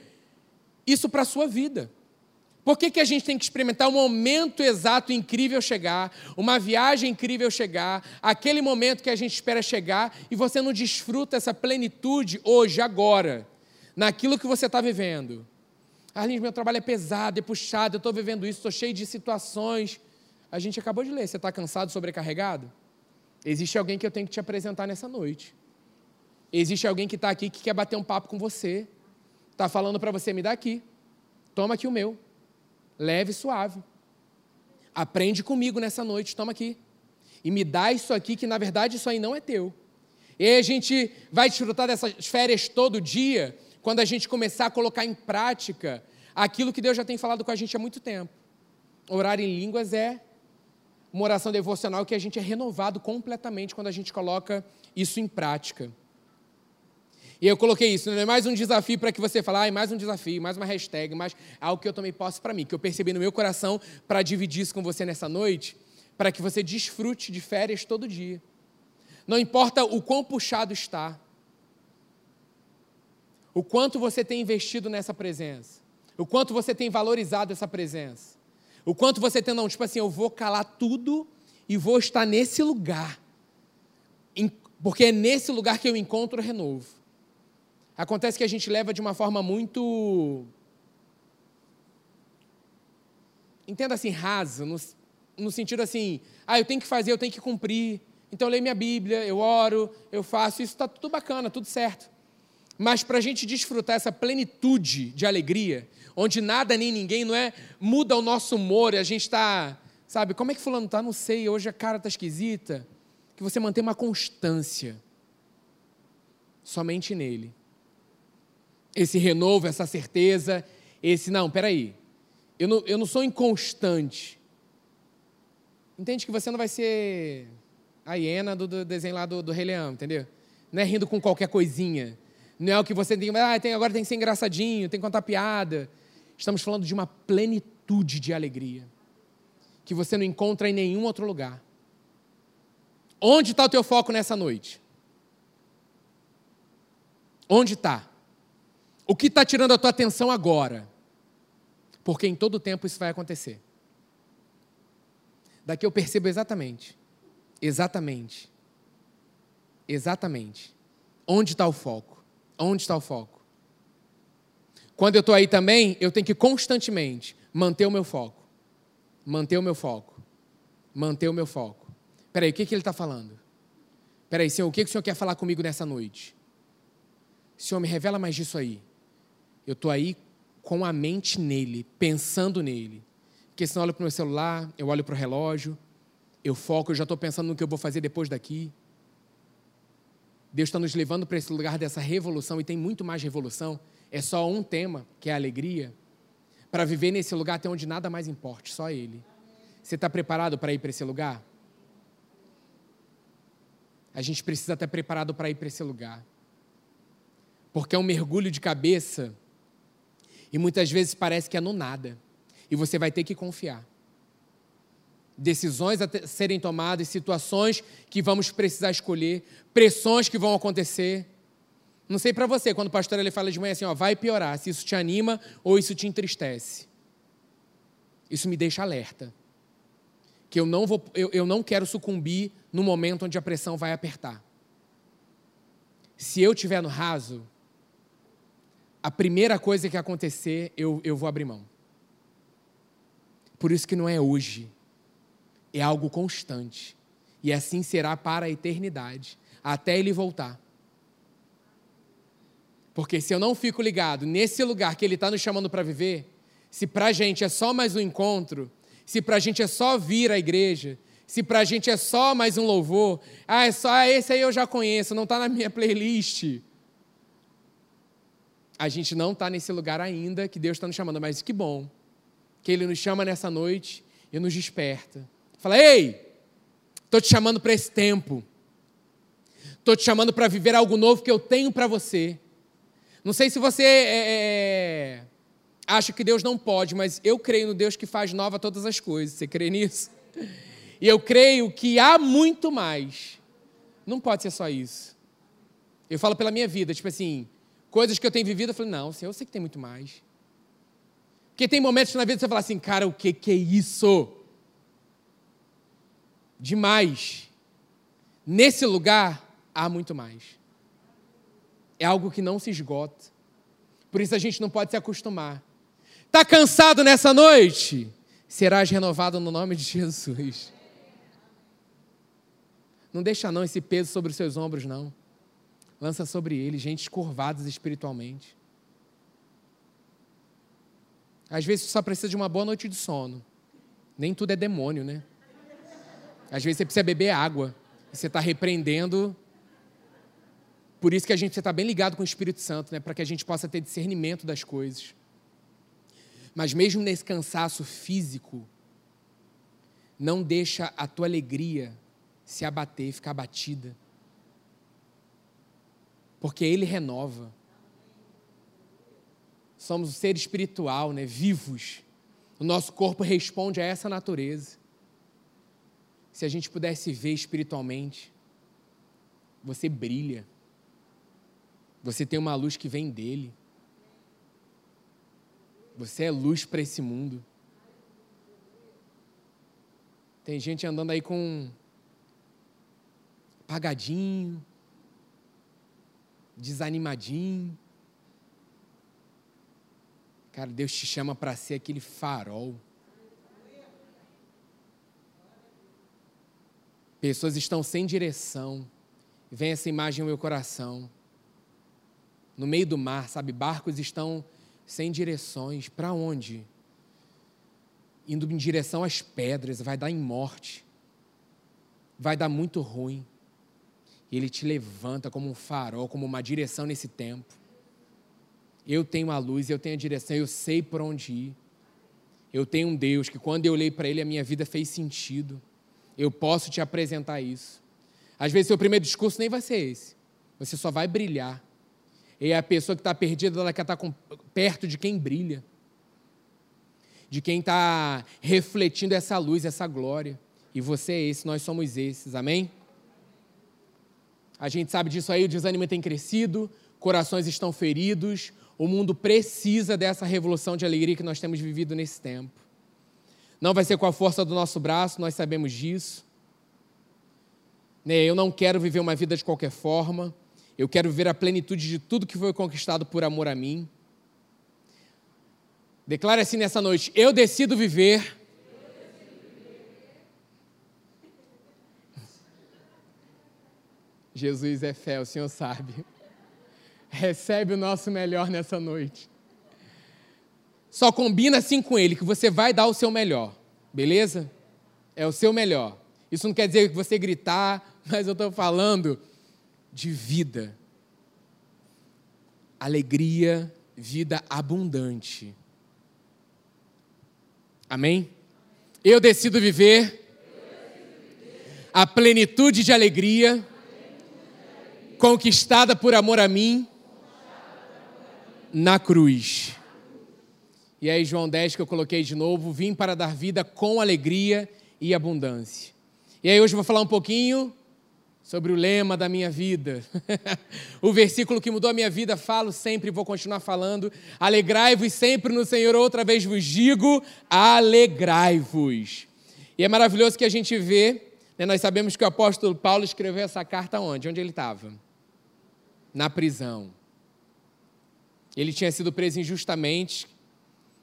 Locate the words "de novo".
512.23-512.71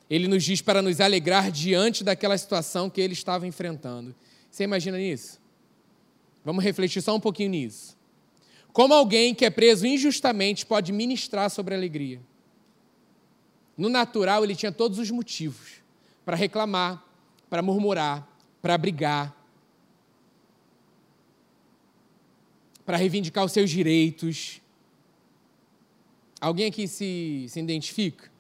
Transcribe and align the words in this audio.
Ele 0.10 0.28
nos 0.28 0.43
diz 0.43 0.62
para 0.62 0.82
nos 0.82 1.00
alegrar 1.00 1.52
diante 1.52 2.04
daquela 2.04 2.38
situação 2.38 2.89
que 2.89 3.02
ele 3.02 3.13
estava 3.13 3.45
enfrentando. 3.45 4.15
Você 4.50 4.63
imagina 4.63 4.97
nisso? 4.97 5.39
Vamos 6.43 6.63
refletir 6.63 7.02
só 7.02 7.15
um 7.15 7.19
pouquinho 7.19 7.50
nisso. 7.50 7.97
Como 8.74 8.93
alguém 8.93 9.36
que 9.36 9.45
é 9.45 9.50
preso 9.50 9.86
injustamente 9.86 10.65
pode 10.65 10.91
ministrar 10.91 11.50
sobre 11.50 11.76
alegria? 11.76 12.21
No 13.78 13.89
natural, 13.89 14.43
ele 14.43 14.56
tinha 14.56 14.71
todos 14.71 14.97
os 14.97 15.10
motivos 15.12 15.82
para 16.24 16.36
reclamar, 16.36 17.04
para 17.50 17.62
murmurar, 17.62 18.28
para 18.62 18.78
brigar, 18.78 19.36
para 22.86 22.97
reivindicar 22.97 23.43
os 23.43 23.52
seus 23.52 23.69
direitos. 23.69 24.61
Alguém 26.42 26.66
aqui 26.66 26.88
se, 26.88 27.46
se 27.48 27.60
identifica? 27.60 28.32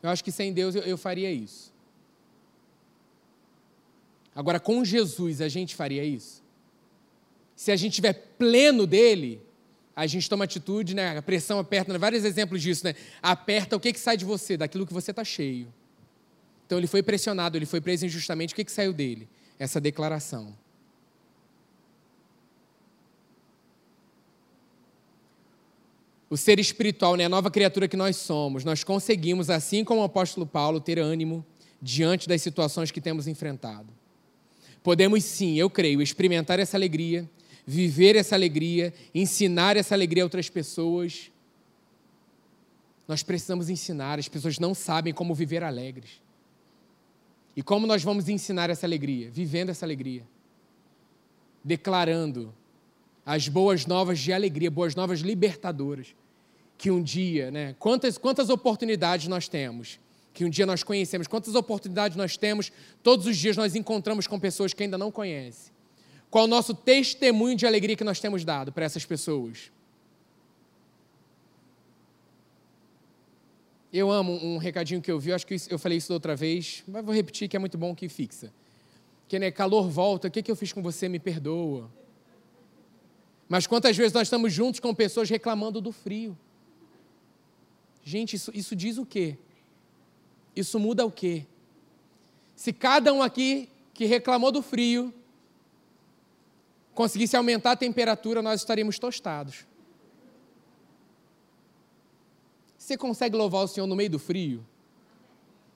Eu 0.00 0.10
acho 0.10 0.22
que 0.22 0.30
sem 0.30 0.52
Deus 0.52 0.76
eu, 0.76 0.82
eu 0.82 0.96
faria 0.96 1.32
isso. 1.32 1.74
Agora, 4.32 4.60
com 4.60 4.84
Jesus, 4.84 5.40
a 5.40 5.48
gente 5.48 5.74
faria 5.74 6.04
isso? 6.04 6.44
Se 7.56 7.72
a 7.72 7.76
gente 7.76 7.92
estiver 7.92 8.12
pleno 8.12 8.86
dele, 8.86 9.40
a 9.96 10.06
gente 10.06 10.28
toma 10.28 10.44
atitude, 10.44 10.94
né? 10.94 11.16
A 11.16 11.22
pressão 11.22 11.58
aperta, 11.58 11.92
né? 11.92 11.98
vários 11.98 12.24
exemplos 12.24 12.62
disso, 12.62 12.84
né? 12.84 12.94
Aperta 13.20 13.74
o 13.74 13.80
que, 13.80 13.92
que 13.92 13.98
sai 13.98 14.16
de 14.16 14.24
você? 14.24 14.56
Daquilo 14.56 14.86
que 14.86 14.92
você 14.92 15.10
está 15.10 15.24
cheio. 15.24 15.72
Então 16.66 16.78
ele 16.78 16.86
foi 16.86 17.02
pressionado, 17.02 17.56
ele 17.56 17.66
foi 17.66 17.80
preso 17.80 18.04
injustamente. 18.06 18.52
O 18.52 18.56
que, 18.56 18.64
que 18.64 18.70
saiu 18.70 18.92
dele? 18.92 19.26
Essa 19.58 19.80
declaração. 19.80 20.54
O 26.28 26.36
ser 26.36 26.58
espiritual, 26.58 27.14
né? 27.14 27.24
a 27.24 27.28
nova 27.28 27.50
criatura 27.50 27.86
que 27.86 27.96
nós 27.96 28.16
somos, 28.16 28.64
nós 28.64 28.82
conseguimos, 28.82 29.48
assim 29.48 29.84
como 29.84 30.00
o 30.00 30.04
apóstolo 30.04 30.44
Paulo, 30.44 30.80
ter 30.80 30.98
ânimo 30.98 31.44
diante 31.80 32.28
das 32.28 32.42
situações 32.42 32.90
que 32.90 33.00
temos 33.00 33.28
enfrentado. 33.28 33.88
Podemos 34.82 35.24
sim, 35.24 35.54
eu 35.56 35.70
creio, 35.70 36.02
experimentar 36.02 36.58
essa 36.58 36.76
alegria, 36.76 37.28
viver 37.66 38.16
essa 38.16 38.34
alegria, 38.34 38.92
ensinar 39.14 39.76
essa 39.76 39.94
alegria 39.94 40.22
a 40.22 40.26
outras 40.26 40.48
pessoas. 40.48 41.30
Nós 43.06 43.22
precisamos 43.22 43.68
ensinar, 43.68 44.18
as 44.18 44.28
pessoas 44.28 44.58
não 44.58 44.74
sabem 44.74 45.12
como 45.12 45.34
viver 45.34 45.62
alegres. 45.62 46.22
E 47.56 47.62
como 47.62 47.86
nós 47.86 48.02
vamos 48.02 48.28
ensinar 48.28 48.68
essa 48.68 48.86
alegria? 48.86 49.30
Vivendo 49.30 49.70
essa 49.70 49.86
alegria. 49.86 50.22
Declarando 51.64 52.54
as 53.26 53.48
boas 53.48 53.84
novas 53.84 54.18
de 54.20 54.32
alegria, 54.32 54.70
boas 54.70 54.94
novas 54.94 55.20
libertadoras. 55.20 56.14
Que 56.78 56.90
um 56.90 57.02
dia, 57.02 57.50
né? 57.50 57.74
Quantas, 57.78 58.16
quantas 58.16 58.48
oportunidades 58.48 59.26
nós 59.26 59.48
temos 59.48 59.98
que 60.36 60.44
um 60.44 60.50
dia 60.50 60.66
nós 60.66 60.82
conhecemos, 60.82 61.26
quantas 61.26 61.54
oportunidades 61.54 62.14
nós 62.14 62.36
temos, 62.36 62.70
todos 63.02 63.24
os 63.24 63.38
dias 63.38 63.56
nós 63.56 63.74
encontramos 63.74 64.26
com 64.26 64.38
pessoas 64.38 64.74
que 64.74 64.82
ainda 64.82 64.98
não 64.98 65.10
conhecem. 65.10 65.72
Qual 66.28 66.44
o 66.44 66.46
nosso 66.46 66.74
testemunho 66.74 67.56
de 67.56 67.66
alegria 67.66 67.96
que 67.96 68.04
nós 68.04 68.20
temos 68.20 68.44
dado 68.44 68.70
para 68.70 68.84
essas 68.84 69.06
pessoas? 69.06 69.72
Eu 73.90 74.10
amo 74.10 74.32
um 74.32 74.58
recadinho 74.58 75.00
que 75.00 75.10
eu 75.10 75.18
vi, 75.18 75.32
acho 75.32 75.46
que 75.46 75.56
eu 75.70 75.78
falei 75.78 75.96
isso 75.96 76.10
da 76.10 76.14
outra 76.16 76.36
vez, 76.36 76.84
mas 76.86 77.02
vou 77.02 77.14
repetir 77.14 77.48
que 77.48 77.56
é 77.56 77.58
muito 77.58 77.78
bom 77.78 77.94
que 77.94 78.06
fixa. 78.06 78.52
Que 79.26 79.38
né, 79.38 79.50
calor 79.50 79.88
volta, 79.88 80.28
o 80.28 80.30
que, 80.30 80.42
que 80.42 80.50
eu 80.50 80.56
fiz 80.56 80.70
com 80.70 80.82
você? 80.82 81.08
Me 81.08 81.18
perdoa. 81.18 81.90
Mas 83.48 83.66
quantas 83.66 83.96
vezes 83.96 84.12
nós 84.12 84.26
estamos 84.26 84.52
juntos 84.52 84.80
com 84.80 84.94
pessoas 84.94 85.30
reclamando 85.30 85.80
do 85.80 85.92
frio? 85.92 86.36
Gente, 88.02 88.36
isso, 88.36 88.50
isso 88.54 88.74
diz 88.74 88.98
o 88.98 89.06
quê? 89.06 89.36
Isso 90.54 90.78
muda 90.78 91.04
o 91.04 91.10
quê? 91.10 91.46
Se 92.54 92.72
cada 92.72 93.12
um 93.12 93.22
aqui 93.22 93.68
que 93.92 94.04
reclamou 94.06 94.50
do 94.50 94.62
frio 94.62 95.12
conseguisse 96.94 97.36
aumentar 97.36 97.72
a 97.72 97.76
temperatura, 97.76 98.40
nós 98.40 98.60
estaríamos 98.60 98.98
tostados. 98.98 99.66
Você 102.78 102.96
consegue 102.96 103.36
louvar 103.36 103.64
o 103.64 103.68
Senhor 103.68 103.86
no 103.86 103.96
meio 103.96 104.08
do 104.08 104.18
frio? 104.18 104.64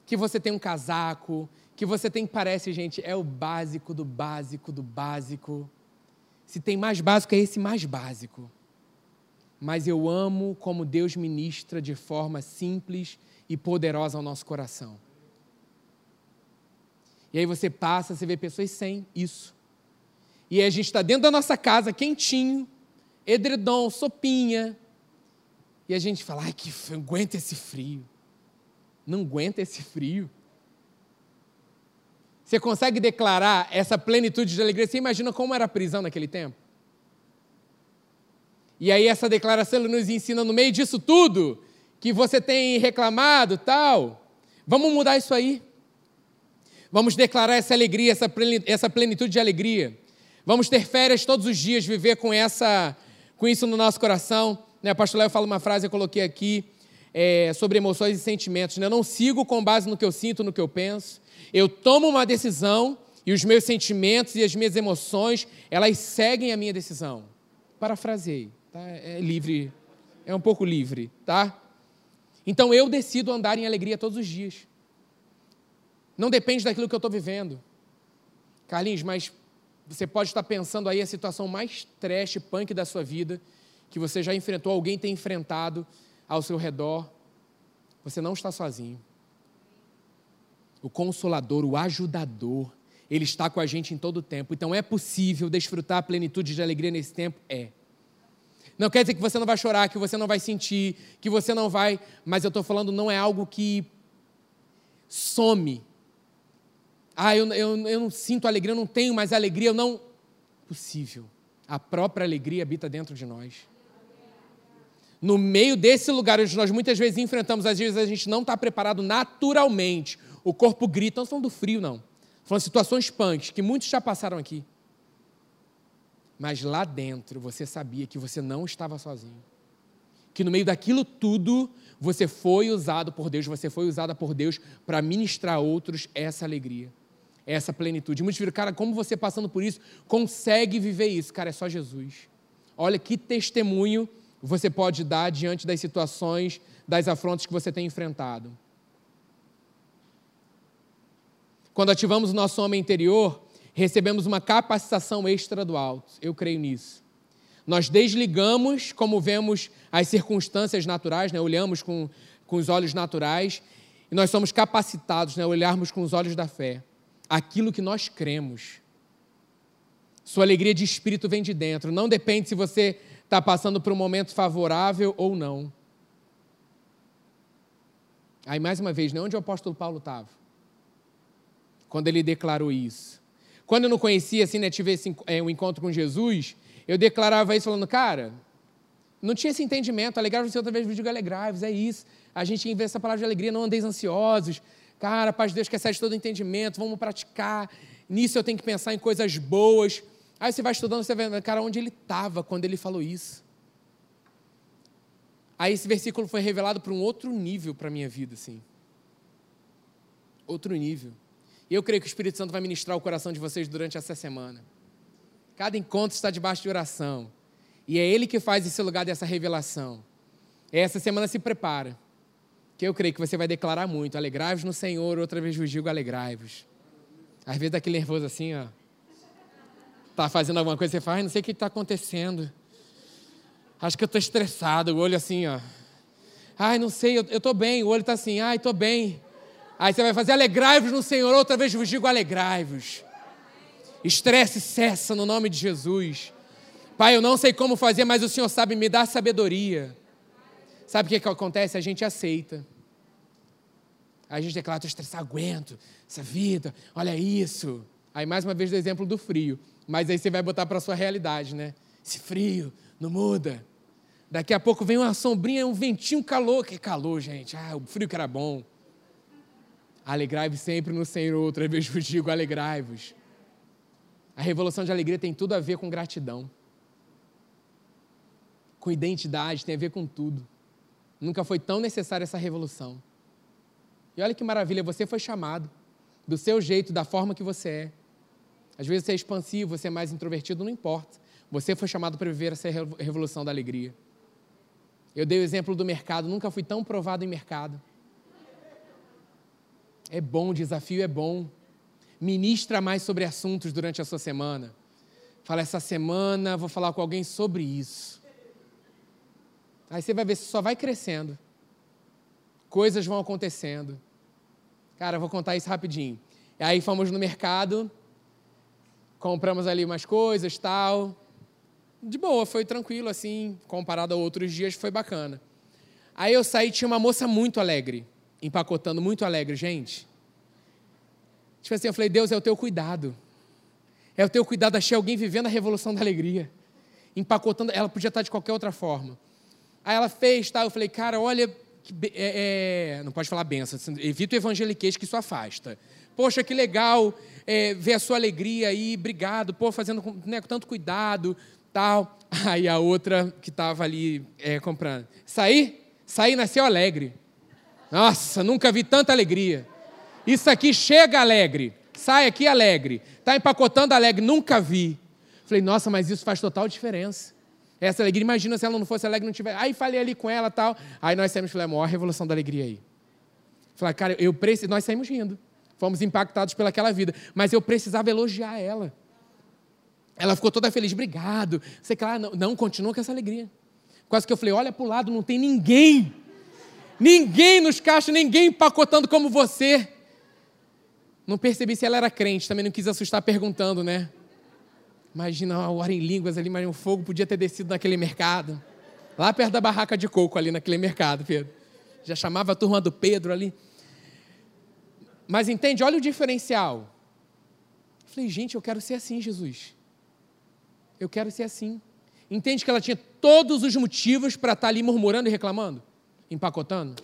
Que 0.06 0.16
você 0.16 0.40
tem 0.40 0.52
um 0.52 0.58
casaco, 0.58 1.48
que 1.76 1.84
você 1.84 2.08
tem, 2.08 2.26
parece, 2.26 2.72
gente, 2.72 3.02
é 3.04 3.16
o 3.16 3.24
básico 3.24 3.92
do 3.92 4.04
básico 4.04 4.70
do 4.70 4.82
básico. 4.82 5.68
Se 6.50 6.58
tem 6.58 6.76
mais 6.76 7.00
básico, 7.00 7.32
é 7.32 7.38
esse 7.38 7.60
mais 7.60 7.84
básico. 7.84 8.50
Mas 9.60 9.86
eu 9.86 10.08
amo 10.08 10.56
como 10.58 10.84
Deus 10.84 11.14
ministra 11.14 11.80
de 11.80 11.94
forma 11.94 12.42
simples 12.42 13.20
e 13.48 13.56
poderosa 13.56 14.18
ao 14.18 14.22
nosso 14.22 14.44
coração. 14.44 14.98
E 17.32 17.38
aí 17.38 17.46
você 17.46 17.70
passa, 17.70 18.16
você 18.16 18.26
vê 18.26 18.36
pessoas 18.36 18.68
sem 18.72 19.06
isso. 19.14 19.54
E 20.50 20.58
aí 20.60 20.66
a 20.66 20.70
gente 20.70 20.86
está 20.86 21.02
dentro 21.02 21.22
da 21.22 21.30
nossa 21.30 21.56
casa, 21.56 21.92
quentinho, 21.92 22.66
edredom, 23.24 23.88
sopinha. 23.88 24.76
E 25.88 25.94
a 25.94 26.00
gente 26.00 26.24
fala, 26.24 26.42
ai, 26.42 26.52
que 26.52 26.72
aguenta 26.92 27.36
esse 27.36 27.54
frio. 27.54 28.04
Não 29.06 29.20
aguenta 29.20 29.62
esse 29.62 29.82
frio. 29.82 30.28
Você 32.50 32.58
consegue 32.58 32.98
declarar 32.98 33.68
essa 33.70 33.96
plenitude 33.96 34.56
de 34.56 34.60
alegria? 34.60 34.84
Você 34.84 34.98
imagina 34.98 35.32
como 35.32 35.54
era 35.54 35.66
a 35.66 35.68
prisão 35.68 36.02
naquele 36.02 36.26
tempo? 36.26 36.56
E 38.80 38.90
aí 38.90 39.06
essa 39.06 39.28
declaração 39.28 39.78
nos 39.84 40.08
ensina 40.08 40.42
no 40.42 40.52
meio 40.52 40.72
disso 40.72 40.98
tudo 40.98 41.62
que 42.00 42.12
você 42.12 42.40
tem 42.40 42.76
reclamado, 42.78 43.56
tal. 43.56 44.28
Vamos 44.66 44.92
mudar 44.92 45.16
isso 45.16 45.32
aí. 45.32 45.62
Vamos 46.90 47.14
declarar 47.14 47.54
essa 47.54 47.72
alegria, 47.72 48.18
essa 48.66 48.90
plenitude 48.90 49.30
de 49.30 49.38
alegria. 49.38 49.96
Vamos 50.44 50.68
ter 50.68 50.84
férias 50.84 51.24
todos 51.24 51.46
os 51.46 51.56
dias, 51.56 51.86
viver 51.86 52.16
com 52.16 52.32
essa, 52.32 52.96
com 53.36 53.46
isso 53.46 53.64
no 53.64 53.76
nosso 53.76 54.00
coração. 54.00 54.58
Né? 54.82 54.92
Pastor 54.92 55.20
Léo 55.20 55.30
fala 55.30 55.46
uma 55.46 55.60
frase, 55.60 55.86
eu 55.86 55.90
coloquei 55.90 56.22
aqui, 56.22 56.64
é, 57.14 57.52
sobre 57.54 57.78
emoções 57.78 58.18
e 58.18 58.20
sentimentos. 58.20 58.76
Né? 58.78 58.86
Eu 58.86 58.90
não 58.90 59.04
sigo 59.04 59.46
com 59.46 59.62
base 59.62 59.88
no 59.88 59.96
que 59.96 60.04
eu 60.04 60.10
sinto, 60.10 60.42
no 60.42 60.52
que 60.52 60.60
eu 60.60 60.66
penso. 60.66 61.20
Eu 61.52 61.68
tomo 61.68 62.08
uma 62.08 62.24
decisão 62.24 62.98
e 63.24 63.32
os 63.32 63.44
meus 63.44 63.64
sentimentos 63.64 64.34
e 64.34 64.42
as 64.42 64.54
minhas 64.54 64.76
emoções, 64.76 65.46
elas 65.70 65.98
seguem 65.98 66.52
a 66.52 66.56
minha 66.56 66.72
decisão. 66.72 67.24
Parafrasei, 67.78 68.50
tá? 68.72 68.80
É 68.80 69.20
livre, 69.20 69.72
é 70.26 70.34
um 70.34 70.40
pouco 70.40 70.64
livre, 70.64 71.10
tá? 71.24 71.58
Então 72.46 72.72
eu 72.72 72.88
decido 72.88 73.30
andar 73.30 73.58
em 73.58 73.66
alegria 73.66 73.96
todos 73.98 74.18
os 74.18 74.26
dias. 74.26 74.66
Não 76.16 76.30
depende 76.30 76.64
daquilo 76.64 76.88
que 76.88 76.94
eu 76.94 76.98
estou 76.98 77.10
vivendo. 77.10 77.60
Carlinhos, 78.66 79.02
mas 79.02 79.32
você 79.86 80.06
pode 80.06 80.30
estar 80.30 80.42
pensando 80.42 80.88
aí 80.88 81.00
a 81.00 81.06
situação 81.06 81.48
mais 81.48 81.86
trash, 81.98 82.38
punk 82.50 82.72
da 82.72 82.84
sua 82.84 83.02
vida, 83.02 83.40
que 83.88 83.98
você 83.98 84.22
já 84.22 84.34
enfrentou, 84.34 84.72
alguém 84.72 84.98
tem 84.98 85.12
enfrentado 85.12 85.86
ao 86.28 86.42
seu 86.42 86.56
redor. 86.56 87.10
Você 88.04 88.20
não 88.20 88.32
está 88.32 88.52
sozinho. 88.52 89.00
O 90.82 90.88
consolador, 90.88 91.64
o 91.64 91.76
ajudador, 91.76 92.72
ele 93.10 93.24
está 93.24 93.50
com 93.50 93.60
a 93.60 93.66
gente 93.66 93.92
em 93.92 93.98
todo 93.98 94.18
o 94.18 94.22
tempo. 94.22 94.54
Então 94.54 94.74
é 94.74 94.80
possível 94.80 95.50
desfrutar 95.50 95.98
a 95.98 96.02
plenitude 96.02 96.54
de 96.54 96.62
alegria 96.62 96.90
nesse 96.90 97.12
tempo? 97.12 97.40
É. 97.48 97.68
Não 98.78 98.88
quer 98.88 99.02
dizer 99.02 99.14
que 99.14 99.20
você 99.20 99.38
não 99.38 99.44
vai 99.44 99.58
chorar, 99.58 99.88
que 99.88 99.98
você 99.98 100.16
não 100.16 100.26
vai 100.26 100.40
sentir, 100.40 100.96
que 101.20 101.28
você 101.28 101.52
não 101.52 101.68
vai. 101.68 102.00
Mas 102.24 102.44
eu 102.44 102.48
estou 102.48 102.62
falando, 102.62 102.90
não 102.90 103.10
é 103.10 103.18
algo 103.18 103.46
que 103.46 103.84
some. 105.06 105.82
Ah, 107.14 107.36
eu, 107.36 107.52
eu, 107.52 107.76
eu 107.86 108.00
não 108.00 108.08
sinto 108.08 108.48
alegria, 108.48 108.72
eu 108.72 108.76
não 108.76 108.86
tenho 108.86 109.12
mais 109.12 109.32
alegria, 109.32 109.68
eu 109.68 109.74
não. 109.74 110.00
Possível. 110.66 111.26
A 111.68 111.78
própria 111.78 112.24
alegria 112.24 112.62
habita 112.62 112.88
dentro 112.88 113.14
de 113.14 113.26
nós. 113.26 113.68
No 115.20 115.36
meio 115.36 115.76
desse 115.76 116.10
lugar 116.10 116.40
onde 116.40 116.56
nós 116.56 116.70
muitas 116.70 116.98
vezes 116.98 117.18
enfrentamos, 117.18 117.66
às 117.66 117.78
vezes 117.78 117.98
a 117.98 118.06
gente 118.06 118.28
não 118.28 118.40
está 118.40 118.56
preparado 118.56 119.02
naturalmente. 119.02 120.18
O 120.42 120.54
corpo 120.54 120.88
grita, 120.88 121.20
não 121.20 121.26
falando 121.26 121.44
do 121.44 121.50
frio, 121.50 121.80
não. 121.80 122.02
Falando 122.44 122.62
situações 122.62 123.10
punks 123.10 123.50
que 123.50 123.62
muitos 123.62 123.88
já 123.88 124.00
passaram 124.00 124.38
aqui. 124.38 124.64
Mas 126.38 126.62
lá 126.62 126.84
dentro 126.84 127.38
você 127.38 127.66
sabia 127.66 128.06
que 128.06 128.18
você 128.18 128.40
não 128.40 128.64
estava 128.64 128.98
sozinho. 128.98 129.44
Que 130.32 130.42
no 130.42 130.50
meio 130.50 130.64
daquilo 130.64 131.04
tudo 131.04 131.68
você 132.00 132.26
foi 132.26 132.70
usado 132.70 133.12
por 133.12 133.28
Deus, 133.28 133.46
você 133.46 133.68
foi 133.68 133.86
usada 133.86 134.14
por 134.14 134.32
Deus 134.32 134.58
para 134.86 135.02
ministrar 135.02 135.56
a 135.56 135.58
outros 135.58 136.08
essa 136.14 136.46
alegria, 136.46 136.90
essa 137.46 137.72
plenitude. 137.72 138.22
Muitos 138.22 138.38
viram, 138.38 138.52
cara, 138.52 138.72
como 138.72 138.94
você 138.94 139.16
passando 139.16 139.50
por 139.50 139.62
isso 139.62 139.80
consegue 140.08 140.78
viver 140.78 141.08
isso? 141.08 141.32
Cara, 141.32 141.50
é 141.50 141.52
só 141.52 141.68
Jesus. 141.68 142.28
Olha 142.74 142.98
que 142.98 143.18
testemunho 143.18 144.08
você 144.42 144.70
pode 144.70 145.04
dar 145.04 145.30
diante 145.30 145.66
das 145.66 145.78
situações, 145.78 146.58
das 146.88 147.06
afrontas 147.06 147.44
que 147.44 147.52
você 147.52 147.70
tem 147.70 147.84
enfrentado. 147.84 148.50
Quando 151.80 151.88
ativamos 151.92 152.30
o 152.30 152.34
nosso 152.34 152.60
homem 152.60 152.78
interior, 152.78 153.40
recebemos 153.72 154.26
uma 154.26 154.38
capacitação 154.38 155.26
extra 155.26 155.64
do 155.64 155.78
alto. 155.78 156.12
Eu 156.20 156.34
creio 156.34 156.60
nisso. 156.60 157.02
Nós 157.66 157.88
desligamos, 157.88 158.92
como 158.92 159.18
vemos 159.18 159.70
as 159.90 160.06
circunstâncias 160.06 160.84
naturais, 160.84 161.32
né? 161.32 161.40
olhamos 161.40 161.82
com, 161.82 162.10
com 162.46 162.56
os 162.56 162.68
olhos 162.68 162.92
naturais, 162.92 163.62
e 164.12 164.14
nós 164.14 164.28
somos 164.28 164.52
capacitados 164.52 165.36
né? 165.36 165.44
a 165.44 165.46
olharmos 165.46 165.90
com 165.90 166.02
os 166.02 166.12
olhos 166.12 166.36
da 166.36 166.46
fé. 166.46 166.84
Aquilo 167.30 167.72
que 167.72 167.80
nós 167.80 168.10
cremos. 168.10 168.72
Sua 170.22 170.44
alegria 170.44 170.74
de 170.74 170.84
espírito 170.84 171.30
vem 171.30 171.42
de 171.42 171.54
dentro. 171.54 171.90
Não 171.90 172.10
depende 172.10 172.46
se 172.50 172.54
você 172.54 173.00
está 173.24 173.40
passando 173.40 173.80
por 173.80 173.90
um 173.90 173.96
momento 173.96 174.34
favorável 174.34 175.14
ou 175.16 175.34
não. 175.34 175.72
Aí, 178.44 178.60
mais 178.60 178.80
uma 178.80 178.92
vez, 178.92 179.14
né? 179.14 179.20
onde 179.22 179.34
o 179.34 179.38
apóstolo 179.38 179.74
Paulo 179.74 179.96
estava? 179.96 180.39
Quando 181.90 182.08
ele 182.08 182.22
declarou 182.22 182.72
isso. 182.72 183.20
Quando 183.66 183.84
eu 183.84 183.90
não 183.90 183.98
conhecia, 183.98 184.44
assim, 184.44 184.58
né, 184.58 184.70
tive 184.70 184.92
esse, 184.92 185.14
é, 185.26 185.42
um 185.42 185.50
encontro 185.50 185.82
com 185.82 185.92
Jesus, 185.92 186.56
eu 186.88 186.96
declarava 186.96 187.54
isso 187.54 187.64
falando, 187.64 187.86
cara, 187.86 188.32
não 189.20 189.34
tinha 189.34 189.50
esse 189.50 189.62
entendimento, 189.62 190.16
alegrai-vos 190.16 190.56
outra 190.56 190.72
vez, 190.72 190.86
digo 190.96 191.08
alegrai-vos, 191.08 191.62
é 191.62 191.70
isso. 191.70 192.06
A 192.34 192.44
gente 192.44 192.68
inventa 192.68 192.84
essa 192.84 193.00
palavra 193.00 193.18
de 193.18 193.24
alegria, 193.24 193.52
não 193.52 193.64
andeis 193.64 193.84
ansiosos. 193.84 194.62
Cara, 194.98 195.32
paz 195.32 195.50
de 195.50 195.56
Deus 195.56 195.68
que 195.68 195.76
excede 195.76 196.00
todo 196.00 196.14
entendimento, 196.14 196.78
vamos 196.78 196.98
praticar. 196.98 197.70
Nisso 198.08 198.38
eu 198.38 198.44
tenho 198.44 198.56
que 198.56 198.64
pensar 198.64 198.94
em 198.94 198.98
coisas 198.98 199.36
boas. 199.36 200.02
Aí 200.38 200.52
você 200.52 200.62
vai 200.62 200.72
estudando, 200.72 201.02
você 201.02 201.14
vendo, 201.14 201.40
cara, 201.42 201.60
onde 201.60 201.78
ele 201.78 201.88
estava 201.88 202.42
quando 202.42 202.64
ele 202.64 202.76
falou 202.76 203.02
isso. 203.02 203.44
Aí 205.58 205.74
esse 205.74 205.86
versículo 205.86 206.26
foi 206.26 206.40
revelado 206.40 206.80
para 206.80 206.92
um 206.92 207.00
outro 207.00 207.30
nível 207.30 207.74
para 207.74 207.88
a 207.88 207.90
minha 207.90 208.08
vida, 208.08 208.34
assim. 208.34 208.62
Outro 210.46 210.74
nível. 210.74 211.12
E 211.70 211.74
eu 211.74 211.82
creio 211.84 212.00
que 212.00 212.06
o 212.06 212.08
Espírito 212.08 212.36
Santo 212.36 212.50
vai 212.50 212.60
ministrar 212.60 212.96
o 212.96 213.00
coração 213.00 213.32
de 213.32 213.38
vocês 213.38 213.68
durante 213.68 213.96
essa 213.96 214.16
semana. 214.16 214.60
Cada 215.56 215.78
encontro 215.78 216.16
está 216.16 216.28
debaixo 216.28 216.62
de 216.62 216.68
oração. 216.68 217.30
E 217.86 217.96
é 217.96 218.04
Ele 218.04 218.26
que 218.26 218.40
faz 218.40 218.66
esse 218.66 218.82
lugar 218.82 219.04
dessa 219.04 219.24
revelação. 219.24 220.02
Essa 220.72 220.98
semana 220.98 221.28
se 221.28 221.38
prepara. 221.38 221.96
Que 222.76 222.88
eu 222.88 222.92
creio 222.92 223.14
que 223.14 223.20
você 223.20 223.36
vai 223.36 223.46
declarar 223.46 223.86
muito. 223.86 224.16
Alegrai-vos 224.16 224.64
no 224.64 224.72
Senhor, 224.72 225.16
outra 225.18 225.40
vez 225.40 225.56
vos 225.56 225.70
digo 225.70 225.88
alegrai-vos. 225.88 226.66
Às 227.46 227.56
vezes 227.56 227.70
daquele 227.70 227.98
nervoso 227.98 228.26
assim, 228.26 228.54
ó. 228.54 228.66
Tá 230.16 230.28
fazendo 230.28 230.58
alguma 230.58 230.76
coisa, 230.76 230.90
você 230.90 231.00
fala, 231.00 231.22
não 231.22 231.30
sei 231.30 231.40
o 231.40 231.44
que 231.44 231.52
está 231.52 231.66
acontecendo. 231.66 232.50
Acho 233.80 233.96
que 233.96 234.04
eu 234.04 234.06
estou 234.06 234.18
estressado, 234.18 234.94
o 234.94 234.98
olho 234.98 235.16
assim, 235.16 235.46
ó. 235.46 235.60
Ai, 236.58 236.78
não 236.78 236.90
sei, 236.90 237.16
eu 237.16 237.22
estou 237.22 237.54
bem, 237.54 237.82
o 237.82 237.86
olho 237.86 238.00
está 238.00 238.14
assim, 238.14 238.40
ai, 238.40 238.56
estou 238.56 238.72
bem. 238.72 239.20
Aí 239.80 239.94
você 239.94 240.02
vai 240.02 240.12
fazer 240.12 240.32
alegrai-vos 240.32 240.92
no 240.92 241.02
Senhor, 241.02 241.34
outra 241.34 241.56
vez 241.56 241.72
vos 241.72 241.88
digo 241.88 242.06
alegrai-vos. 242.06 243.02
Estresse 244.04 244.60
cessa 244.60 245.14
no 245.14 245.24
nome 245.24 245.48
de 245.48 245.56
Jesus. 245.56 246.34
Pai, 246.98 247.16
eu 247.16 247.22
não 247.22 247.38
sei 247.38 247.50
como 247.54 247.76
fazer, 247.76 248.04
mas 248.04 248.22
o 248.22 248.28
Senhor 248.28 248.50
sabe 248.50 248.76
me 248.76 248.90
dar 248.90 249.06
sabedoria. 249.06 249.96
Sabe 250.86 251.06
o 251.06 251.08
que, 251.08 251.18
que 251.18 251.26
acontece? 251.26 251.78
A 251.78 251.80
gente 251.80 252.04
aceita. 252.04 252.66
A 254.28 254.38
gente 254.38 254.52
declara, 254.52 254.76
estou 254.76 254.88
estressado, 254.88 255.24
aguento 255.24 255.78
essa 256.06 256.22
vida, 256.22 256.74
olha 256.94 257.16
isso. 257.16 257.82
Aí 258.12 258.26
mais 258.26 258.44
uma 258.44 258.52
vez 258.52 258.68
do 258.68 258.76
exemplo 258.76 259.06
do 259.06 259.16
frio. 259.16 259.58
Mas 259.88 260.10
aí 260.10 260.18
você 260.18 260.28
vai 260.28 260.42
botar 260.42 260.66
para 260.66 260.76
a 260.76 260.80
sua 260.82 260.94
realidade, 260.94 261.54
né? 261.54 261.72
Esse 262.04 262.18
frio 262.18 262.70
não 263.00 263.08
muda. 263.08 263.64
Daqui 264.30 264.52
a 264.52 264.60
pouco 264.60 264.84
vem 264.84 264.98
uma 264.98 265.14
sombrinha, 265.14 265.66
um 265.66 265.72
ventinho, 265.72 266.22
calor. 266.22 266.66
Que 266.66 266.78
calor, 266.78 267.18
gente. 267.18 267.56
Ah, 267.56 267.74
o 267.76 267.80
frio 267.80 268.06
que 268.06 268.14
era 268.14 268.28
bom. 268.28 268.62
Alegrai-vos 270.10 270.58
sempre 270.58 270.92
no 270.92 271.04
Senhor, 271.04 271.40
outra 271.40 271.68
vez 271.68 271.86
vos 271.86 272.04
digo, 272.04 272.32
alegrai-vos. 272.32 273.14
A 274.34 274.42
revolução 274.42 274.84
de 274.84 274.90
alegria 274.90 275.16
tem 275.16 275.32
tudo 275.32 275.54
a 275.54 275.60
ver 275.60 275.78
com 275.78 275.88
gratidão, 275.88 276.50
com 278.80 278.90
identidade, 278.90 279.64
tem 279.64 279.76
a 279.76 279.78
ver 279.78 279.90
com 279.90 280.04
tudo. 280.04 280.44
Nunca 281.20 281.44
foi 281.44 281.60
tão 281.60 281.78
necessária 281.78 282.24
essa 282.24 282.36
revolução. 282.36 283.00
E 284.16 284.22
olha 284.22 284.34
que 284.34 284.42
maravilha, 284.42 284.82
você 284.82 285.06
foi 285.06 285.20
chamado 285.20 285.70
do 286.26 286.36
seu 286.36 286.60
jeito, 286.60 286.92
da 286.92 287.04
forma 287.04 287.32
que 287.32 287.44
você 287.44 287.68
é. 287.68 287.92
Às 288.76 288.88
vezes 288.88 289.04
você 289.04 289.12
é 289.12 289.14
expansivo, 289.14 289.78
você 289.78 289.86
é 289.86 289.90
mais 289.92 290.10
introvertido, 290.10 290.64
não 290.64 290.72
importa. 290.72 291.20
Você 291.52 291.76
foi 291.76 291.86
chamado 291.86 292.18
para 292.18 292.28
viver 292.28 292.50
essa 292.50 292.68
revolução 292.98 293.44
da 293.44 293.52
alegria. 293.52 293.94
Eu 295.14 295.24
dei 295.24 295.38
o 295.38 295.42
exemplo 295.42 295.76
do 295.76 295.84
mercado, 295.84 296.26
nunca 296.26 296.50
fui 296.50 296.64
tão 296.64 296.82
provado 296.82 297.24
em 297.24 297.28
mercado. 297.28 297.80
É 300.12 300.20
bom, 300.20 300.48
o 300.48 300.54
desafio 300.54 301.04
é 301.04 301.06
bom. 301.06 301.46
Ministra 302.20 302.80
mais 302.80 303.00
sobre 303.02 303.22
assuntos 303.24 303.72
durante 303.72 304.02
a 304.02 304.04
sua 304.04 304.18
semana. 304.18 304.74
Fala, 305.44 305.60
essa 305.60 305.78
semana 305.78 306.56
vou 306.56 306.68
falar 306.68 306.92
com 306.92 307.00
alguém 307.00 307.22
sobre 307.22 307.62
isso. 307.62 308.20
Aí 309.88 310.02
você 310.02 310.12
vai 310.12 310.24
ver, 310.24 310.34
só 310.34 310.60
vai 310.60 310.74
crescendo. 310.74 311.38
Coisas 312.68 313.06
vão 313.06 313.20
acontecendo. 313.20 314.00
Cara, 314.98 315.16
vou 315.16 315.28
contar 315.28 315.56
isso 315.56 315.68
rapidinho. 315.68 316.18
E 316.58 316.64
aí 316.64 316.80
fomos 316.80 317.08
no 317.12 317.18
mercado, 317.18 317.88
compramos 319.16 319.68
ali 319.68 319.84
umas 319.84 320.04
coisas, 320.04 320.58
tal. 320.58 321.16
De 322.02 322.18
boa, 322.18 322.44
foi 322.44 322.64
tranquilo 322.64 323.08
assim, 323.08 323.60
comparado 323.68 324.12
a 324.12 324.16
outros 324.16 324.52
dias, 324.52 324.74
foi 324.74 324.90
bacana. 324.90 325.40
Aí 326.16 326.32
eu 326.32 326.42
saí, 326.42 326.72
tinha 326.72 326.88
uma 326.88 326.98
moça 326.98 327.28
muito 327.28 327.60
alegre 327.60 328.04
empacotando 328.42 329.00
muito 329.00 329.24
alegre, 329.24 329.56
gente. 329.56 330.06
Tipo 331.62 331.74
assim, 331.74 331.88
eu 331.88 331.94
falei, 331.94 332.08
Deus, 332.08 332.32
é 332.32 332.36
o 332.36 332.40
teu 332.40 332.56
cuidado. 332.56 333.14
É 334.16 334.24
o 334.24 334.28
teu 334.28 334.44
cuidado, 334.44 334.76
achei 334.76 334.96
alguém 334.96 335.16
vivendo 335.16 335.46
a 335.46 335.48
revolução 335.48 335.94
da 335.94 336.00
alegria. 336.00 336.50
Empacotando, 337.14 337.72
ela 337.72 337.88
podia 337.88 338.08
estar 338.08 338.22
de 338.22 338.30
qualquer 338.30 338.52
outra 338.52 338.72
forma. 338.72 339.18
Aí 339.84 339.96
ela 339.96 340.08
fez, 340.08 340.50
tá? 340.50 340.62
Eu 340.62 340.70
falei, 340.70 340.88
cara, 340.88 341.20
olha, 341.20 341.50
é, 342.14 342.98
é, 342.98 343.02
não 343.02 343.12
pode 343.12 343.28
falar 343.28 343.44
benção, 343.44 343.76
assim, 343.76 343.94
evita 343.98 344.36
o 344.36 344.38
evangeliquez 344.38 344.96
que 344.96 345.04
isso 345.04 345.16
afasta. 345.16 345.78
Poxa, 346.14 346.44
que 346.44 346.52
legal 346.52 347.14
é, 347.46 347.74
ver 347.74 347.94
a 347.94 347.98
sua 347.98 348.16
alegria 348.16 348.68
aí, 348.68 348.94
obrigado, 348.94 349.54
pô, 349.54 349.72
fazendo 349.72 350.02
né, 350.24 350.40
com 350.40 350.48
tanto 350.48 350.66
cuidado, 350.66 351.36
tal. 351.72 352.18
Aí 352.46 352.68
a 352.68 352.78
outra 352.78 353.34
que 353.40 353.50
estava 353.50 353.84
ali 353.84 354.24
é, 354.38 354.60
comprando. 354.60 355.06
Saí, 355.24 355.80
saí, 356.06 356.36
nasceu 356.36 356.64
alegre. 356.64 357.12
Nossa, 357.90 358.44
nunca 358.44 358.70
vi 358.70 358.84
tanta 358.84 359.12
alegria. 359.12 359.66
Isso 360.26 360.48
aqui 360.48 360.72
chega 360.72 361.20
alegre, 361.20 361.72
sai 361.94 362.26
aqui 362.26 362.46
alegre, 362.46 363.02
está 363.18 363.34
empacotando 363.34 363.94
alegre, 363.94 364.24
nunca 364.24 364.60
vi. 364.60 364.98
Falei, 365.46 365.60
nossa, 365.62 365.90
mas 365.90 366.08
isso 366.08 366.24
faz 366.24 366.40
total 366.40 366.68
diferença. 366.68 367.34
Essa 367.80 368.02
alegria, 368.02 368.22
imagina 368.22 368.58
se 368.58 368.66
ela 368.66 368.78
não 368.78 368.86
fosse 368.86 369.06
alegre, 369.06 369.26
não 369.26 369.32
tivesse. 369.32 369.56
Aí 369.58 369.72
falei 369.72 369.98
ali 369.98 370.14
com 370.14 370.28
ela 370.28 370.50
tal. 370.50 370.76
Aí 371.00 371.16
nós 371.16 371.32
saímos, 371.32 371.50
falei, 371.50 371.64
a 371.64 371.68
maior 371.68 371.86
revolução 371.86 372.26
da 372.26 372.34
alegria 372.34 372.64
aí. 372.64 372.80
Falei, 373.74 373.94
cara, 373.94 374.16
eu 374.18 374.34
preciso. 374.34 374.68
Nós 374.68 374.84
saímos 374.84 375.08
rindo. 375.08 375.38
Fomos 375.78 376.02
impactados 376.02 376.52
pelaquela 376.52 376.92
vida. 376.92 377.14
Mas 377.34 377.54
eu 377.54 377.62
precisava 377.62 378.10
elogiar 378.10 378.60
ela. 378.60 378.92
Ela 380.14 380.36
ficou 380.36 380.50
toda 380.50 380.70
feliz, 380.70 380.92
obrigado. 380.92 381.62
Sei 381.82 381.96
que 381.96 382.04
não, 382.18 382.32
não, 382.32 382.54
continua 382.54 382.92
com 382.92 383.00
essa 383.00 383.10
alegria. 383.10 383.50
Quase 384.06 384.26
que 384.26 384.32
eu 384.32 384.36
falei: 384.36 384.52
olha 384.52 384.70
para 384.70 384.84
o 384.84 384.86
lado, 384.86 385.10
não 385.10 385.22
tem 385.22 385.38
ninguém. 385.38 386.14
Ninguém 387.00 387.62
nos 387.62 387.80
caixas, 387.80 388.12
ninguém 388.12 388.48
empacotando 388.48 389.08
como 389.08 389.30
você. 389.30 389.88
Não 391.26 391.38
percebi 391.38 391.74
se 391.74 391.86
ela 391.86 391.96
era 391.96 392.10
crente, 392.10 392.46
também 392.46 392.62
não 392.62 392.70
quis 392.70 392.86
assustar 392.86 393.22
perguntando, 393.22 393.82
né? 393.82 394.10
Imagina 395.14 395.56
a 395.56 395.70
hora 395.70 395.92
em 395.92 395.98
línguas 395.98 396.36
ali, 396.36 396.50
mas 396.50 396.66
o 396.66 396.72
fogo 396.74 397.02
podia 397.02 397.26
ter 397.26 397.38
descido 397.38 397.70
naquele 397.70 397.96
mercado. 397.96 398.62
Lá 399.16 399.32
perto 399.32 399.52
da 399.52 399.60
barraca 399.60 399.96
de 399.96 400.08
coco, 400.08 400.38
ali 400.38 400.50
naquele 400.50 400.76
mercado, 400.76 401.24
Pedro. 401.24 401.50
Já 402.04 402.14
chamava 402.14 402.52
a 402.52 402.54
turma 402.54 402.80
do 402.80 402.92
Pedro 402.92 403.32
ali. 403.32 403.52
Mas 405.26 405.48
entende, 405.48 405.82
olha 405.82 405.96
o 405.96 406.00
diferencial. 406.00 406.94
Falei, 408.06 408.28
gente, 408.28 408.56
eu 408.56 408.62
quero 408.62 408.80
ser 408.80 408.94
assim, 408.94 409.20
Jesus. 409.20 409.74
Eu 410.98 411.08
quero 411.08 411.30
ser 411.30 411.44
assim. 411.44 411.80
Entende 412.30 412.64
que 412.64 412.70
ela 412.70 412.80
tinha 412.80 412.96
todos 412.96 413.62
os 413.62 413.74
motivos 413.76 414.36
para 414.36 414.52
estar 414.52 414.62
tá 414.62 414.68
ali 414.68 414.82
murmurando 414.82 415.28
e 415.28 415.32
reclamando? 415.32 415.82
Empacotando? 416.30 417.02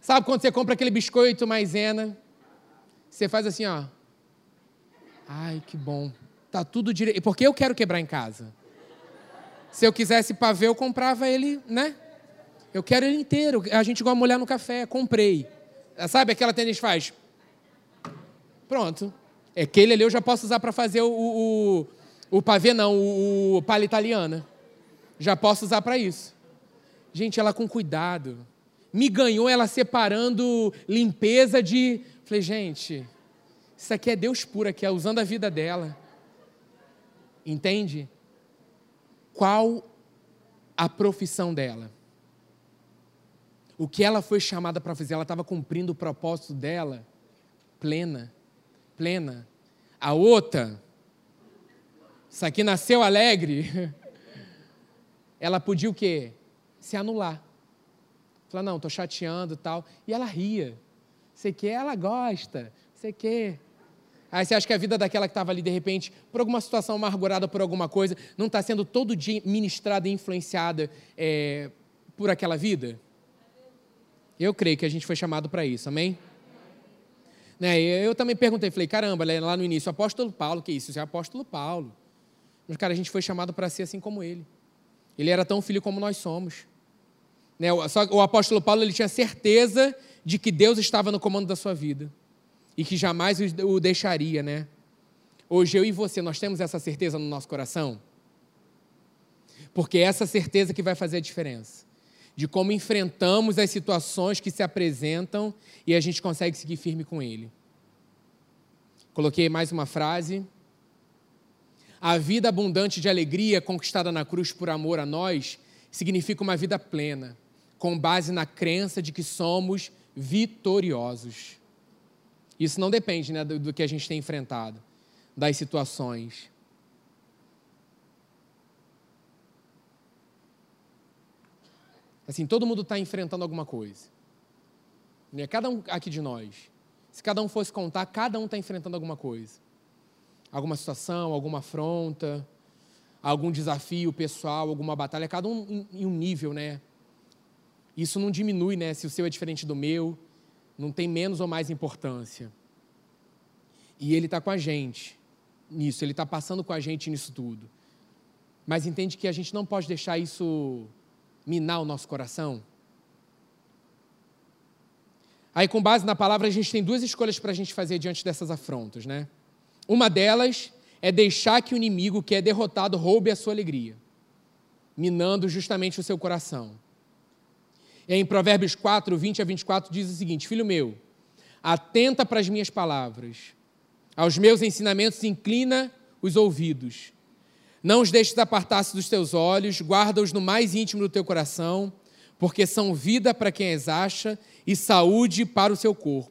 Sabe 0.00 0.26
quando 0.26 0.42
você 0.42 0.50
compra 0.50 0.74
aquele 0.74 0.90
biscoito 0.90 1.46
maisena? 1.46 2.16
Você 3.08 3.28
faz 3.28 3.46
assim, 3.46 3.64
ó. 3.66 3.84
Ai, 5.28 5.62
que 5.66 5.76
bom. 5.76 6.10
Tá 6.50 6.64
tudo 6.64 6.92
direito. 6.92 7.22
Porque 7.22 7.46
eu 7.46 7.54
quero 7.54 7.74
quebrar 7.74 8.00
em 8.00 8.06
casa. 8.06 8.52
Se 9.70 9.86
eu 9.86 9.92
quisesse 9.92 10.34
pavê, 10.34 10.66
eu 10.66 10.74
comprava 10.74 11.26
ele, 11.28 11.60
né? 11.66 11.94
Eu 12.74 12.82
quero 12.82 13.06
ele 13.06 13.16
inteiro. 13.16 13.62
A 13.70 13.82
gente 13.82 14.02
gosta 14.02 14.14
de 14.14 14.20
molhar 14.20 14.38
no 14.38 14.46
café. 14.46 14.84
Comprei. 14.84 15.46
Sabe 16.08 16.32
aquela 16.32 16.52
tênis 16.52 16.78
faz? 16.78 17.12
Pronto. 18.68 19.12
É 19.54 19.62
aquele 19.62 19.92
ali 19.92 20.02
eu 20.02 20.10
já 20.10 20.20
posso 20.20 20.46
usar 20.46 20.58
para 20.58 20.72
fazer 20.72 21.02
o, 21.02 21.10
o, 21.10 21.86
o, 22.30 22.42
pavê, 22.42 22.72
não, 22.72 22.96
o, 22.96 23.56
o 23.58 23.62
palha 23.62 23.84
italiana. 23.84 24.46
Já 25.18 25.36
posso 25.36 25.64
usar 25.64 25.80
para 25.82 25.96
isso. 25.96 26.34
Gente, 27.12 27.38
ela 27.38 27.52
com 27.52 27.68
cuidado. 27.68 28.46
Me 28.92 29.08
ganhou 29.08 29.48
ela 29.48 29.66
separando 29.66 30.72
limpeza 30.88 31.62
de. 31.62 32.00
Falei, 32.24 32.42
gente, 32.42 33.06
isso 33.76 33.92
aqui 33.92 34.10
é 34.10 34.16
Deus 34.16 34.44
puro 34.44 34.68
aqui, 34.68 34.84
é 34.84 34.90
usando 34.90 35.18
a 35.18 35.24
vida 35.24 35.50
dela. 35.50 35.96
Entende? 37.44 38.08
Qual 39.34 39.84
a 40.76 40.88
profissão 40.88 41.52
dela? 41.52 41.90
O 43.76 43.88
que 43.88 44.04
ela 44.04 44.22
foi 44.22 44.38
chamada 44.38 44.80
para 44.80 44.94
fazer, 44.94 45.14
ela 45.14 45.22
estava 45.22 45.42
cumprindo 45.42 45.92
o 45.92 45.94
propósito 45.94 46.54
dela 46.54 47.04
plena, 47.82 48.32
plena. 48.96 49.48
A 50.00 50.12
outra, 50.12 50.80
isso 52.30 52.46
aqui 52.46 52.62
nasceu 52.62 53.02
alegre, 53.02 53.92
ela 55.40 55.58
podia 55.58 55.90
o 55.90 55.94
quê? 55.94 56.32
Se 56.82 56.96
anular. 56.96 57.42
Falar, 58.50 58.62
não, 58.62 58.76
estou 58.76 58.90
chateando 58.90 59.56
tal. 59.56 59.86
E 60.06 60.12
ela 60.12 60.26
ria. 60.26 60.76
Você 61.32 61.52
quer, 61.52 61.70
ela 61.70 61.94
gosta. 61.94 62.70
Você 62.94 63.12
quer. 63.12 63.58
Aí 64.30 64.44
você 64.44 64.54
acha 64.54 64.66
que 64.66 64.72
a 64.72 64.78
vida 64.78 64.98
daquela 64.98 65.28
que 65.28 65.30
estava 65.30 65.52
ali, 65.52 65.62
de 65.62 65.70
repente, 65.70 66.12
por 66.30 66.40
alguma 66.40 66.60
situação 66.60 66.96
amargurada 66.96 67.46
por 67.46 67.60
alguma 67.60 67.88
coisa, 67.88 68.16
não 68.36 68.46
está 68.46 68.60
sendo 68.60 68.84
todo 68.84 69.14
dia 69.14 69.40
ministrada 69.44 70.08
e 70.08 70.12
influenciada 70.12 70.90
é, 71.16 71.70
por 72.16 72.28
aquela 72.28 72.56
vida? 72.56 72.98
Eu 74.40 74.52
creio 74.52 74.76
que 74.76 74.84
a 74.84 74.88
gente 74.88 75.06
foi 75.06 75.14
chamado 75.14 75.48
para 75.48 75.64
isso, 75.64 75.88
amém? 75.88 76.18
Né, 77.60 77.80
eu 77.80 78.14
também 78.14 78.34
perguntei, 78.34 78.70
falei, 78.72 78.88
caramba, 78.88 79.24
lá 79.40 79.56
no 79.56 79.62
início, 79.62 79.88
apóstolo 79.88 80.32
Paulo, 80.32 80.60
que 80.60 80.72
isso? 80.72 80.90
Isso 80.90 80.98
é 80.98 81.02
apóstolo 81.02 81.44
Paulo. 81.44 81.94
Mas, 82.66 82.76
cara, 82.76 82.92
a 82.92 82.96
gente 82.96 83.10
foi 83.10 83.22
chamado 83.22 83.52
para 83.52 83.68
ser 83.68 83.84
assim 83.84 84.00
como 84.00 84.22
ele. 84.22 84.44
Ele 85.16 85.30
era 85.30 85.44
tão 85.44 85.62
filho 85.62 85.80
como 85.80 86.00
nós 86.00 86.16
somos. 86.16 86.66
Né, 87.58 87.68
só 87.88 88.04
o 88.06 88.20
apóstolo 88.20 88.60
Paulo 88.60 88.82
ele 88.82 88.92
tinha 88.92 89.08
certeza 89.08 89.94
de 90.24 90.38
que 90.38 90.50
Deus 90.50 90.78
estava 90.78 91.12
no 91.12 91.20
comando 91.20 91.46
da 91.46 91.56
sua 91.56 91.74
vida 91.74 92.12
e 92.76 92.84
que 92.84 92.96
jamais 92.96 93.38
o 93.40 93.80
deixaria, 93.80 94.42
né? 94.42 94.66
Hoje 95.48 95.76
eu 95.76 95.84
e 95.84 95.92
você, 95.92 96.22
nós 96.22 96.38
temos 96.38 96.60
essa 96.60 96.78
certeza 96.78 97.18
no 97.18 97.26
nosso 97.26 97.46
coração? 97.46 98.00
Porque 99.74 99.98
é 99.98 100.02
essa 100.02 100.26
certeza 100.26 100.72
que 100.72 100.82
vai 100.82 100.94
fazer 100.94 101.18
a 101.18 101.20
diferença. 101.20 101.84
De 102.34 102.48
como 102.48 102.72
enfrentamos 102.72 103.58
as 103.58 103.70
situações 103.70 104.40
que 104.40 104.50
se 104.50 104.62
apresentam 104.62 105.52
e 105.86 105.94
a 105.94 106.00
gente 106.00 106.22
consegue 106.22 106.56
seguir 106.56 106.76
firme 106.76 107.04
com 107.04 107.22
Ele. 107.22 107.50
Coloquei 109.12 109.48
mais 109.50 109.70
uma 109.70 109.84
frase. 109.84 110.46
A 112.00 112.16
vida 112.16 112.48
abundante 112.48 113.00
de 113.00 113.08
alegria 113.08 113.60
conquistada 113.60 114.10
na 114.10 114.24
cruz 114.24 114.52
por 114.52 114.70
amor 114.70 114.98
a 114.98 115.04
nós 115.04 115.58
significa 115.90 116.42
uma 116.42 116.56
vida 116.56 116.78
plena, 116.78 117.36
com 117.82 117.98
base 117.98 118.30
na 118.30 118.46
crença 118.46 119.02
de 119.02 119.10
que 119.10 119.24
somos 119.24 119.90
vitoriosos. 120.14 121.56
Isso 122.56 122.78
não 122.78 122.88
depende 122.88 123.32
né, 123.32 123.44
do, 123.44 123.58
do 123.58 123.74
que 123.74 123.82
a 123.82 123.88
gente 123.88 124.06
tem 124.06 124.18
enfrentado, 124.18 124.80
das 125.36 125.56
situações. 125.56 126.48
Assim, 132.24 132.46
todo 132.46 132.64
mundo 132.64 132.82
está 132.82 133.00
enfrentando 133.00 133.42
alguma 133.42 133.66
coisa. 133.66 134.04
Né? 135.32 135.48
Cada 135.48 135.68
um 135.68 135.82
aqui 135.88 136.08
de 136.08 136.20
nós. 136.20 136.70
Se 137.10 137.20
cada 137.20 137.42
um 137.42 137.48
fosse 137.48 137.72
contar, 137.72 138.06
cada 138.06 138.38
um 138.38 138.44
está 138.44 138.56
enfrentando 138.56 138.94
alguma 138.94 139.16
coisa. 139.16 139.54
Alguma 140.52 140.76
situação, 140.76 141.32
alguma 141.32 141.58
afronta, 141.58 142.46
algum 143.20 143.50
desafio 143.50 144.12
pessoal, 144.12 144.68
alguma 144.68 144.94
batalha, 144.94 145.26
cada 145.26 145.48
um 145.48 145.84
em 145.92 146.06
um 146.06 146.10
nível, 146.10 146.52
né? 146.52 146.80
Isso 147.96 148.18
não 148.18 148.30
diminui, 148.30 148.76
né? 148.76 148.94
Se 148.94 149.06
o 149.06 149.10
seu 149.10 149.26
é 149.26 149.30
diferente 149.30 149.66
do 149.66 149.74
meu, 149.74 150.18
não 150.78 150.90
tem 150.90 151.06
menos 151.06 151.40
ou 151.40 151.46
mais 151.46 151.70
importância. 151.70 152.50
E 154.00 154.14
Ele 154.14 154.26
está 154.26 154.40
com 154.40 154.50
a 154.50 154.56
gente 154.56 155.18
nisso, 155.70 156.04
Ele 156.04 156.12
está 156.12 156.26
passando 156.26 156.64
com 156.64 156.72
a 156.72 156.80
gente 156.80 157.10
nisso 157.10 157.32
tudo. 157.32 157.68
Mas 158.66 158.86
entende 158.86 159.16
que 159.16 159.28
a 159.28 159.32
gente 159.32 159.52
não 159.52 159.66
pode 159.66 159.88
deixar 159.88 160.18
isso 160.18 160.86
minar 161.46 161.80
o 161.80 161.84
nosso 161.84 162.06
coração? 162.06 162.62
Aí, 165.54 165.68
com 165.68 165.82
base 165.82 166.06
na 166.06 166.14
palavra, 166.14 166.48
a 166.48 166.50
gente 166.50 166.70
tem 166.70 166.82
duas 166.82 167.02
escolhas 167.02 167.38
para 167.38 167.50
a 167.50 167.54
gente 167.54 167.74
fazer 167.74 167.98
diante 167.98 168.24
dessas 168.24 168.50
afrontas, 168.50 169.04
né? 169.04 169.28
Uma 169.86 170.08
delas 170.08 170.72
é 171.02 171.12
deixar 171.12 171.60
que 171.60 171.74
o 171.74 171.76
inimigo 171.76 172.22
que 172.22 172.34
é 172.34 172.40
derrotado 172.40 172.96
roube 172.96 173.30
a 173.30 173.36
sua 173.36 173.52
alegria, 173.52 173.96
minando 174.96 175.48
justamente 175.48 176.00
o 176.00 176.02
seu 176.02 176.16
coração. 176.16 176.72
Em 178.08 178.24
Provérbios 178.24 178.74
4, 178.74 179.16
20 179.16 179.42
a 179.42 179.44
24 179.44 179.92
diz 179.92 180.10
o 180.10 180.14
seguinte: 180.14 180.48
Filho 180.48 180.64
meu, 180.64 180.96
atenta 181.62 182.26
para 182.26 182.40
as 182.40 182.48
minhas 182.48 182.70
palavras, 182.70 183.54
aos 184.16 184.36
meus 184.36 184.62
ensinamentos 184.62 185.22
inclina 185.22 185.92
os 186.20 186.36
ouvidos. 186.36 187.12
Não 187.82 188.00
os 188.00 188.10
deixes 188.10 188.36
apartar-se 188.38 188.94
dos 188.94 189.08
teus 189.08 189.34
olhos, 189.34 189.80
guarda-os 189.80 190.32
no 190.32 190.40
mais 190.40 190.74
íntimo 190.74 191.02
do 191.02 191.08
teu 191.08 191.24
coração, 191.24 191.92
porque 192.38 192.66
são 192.66 192.94
vida 192.94 193.34
para 193.34 193.50
quem 193.50 193.74
as 193.74 193.88
acha 193.88 194.38
e 194.66 194.76
saúde 194.76 195.44
para 195.44 195.72
o 195.72 195.76
seu 195.76 195.94
corpo. 195.94 196.30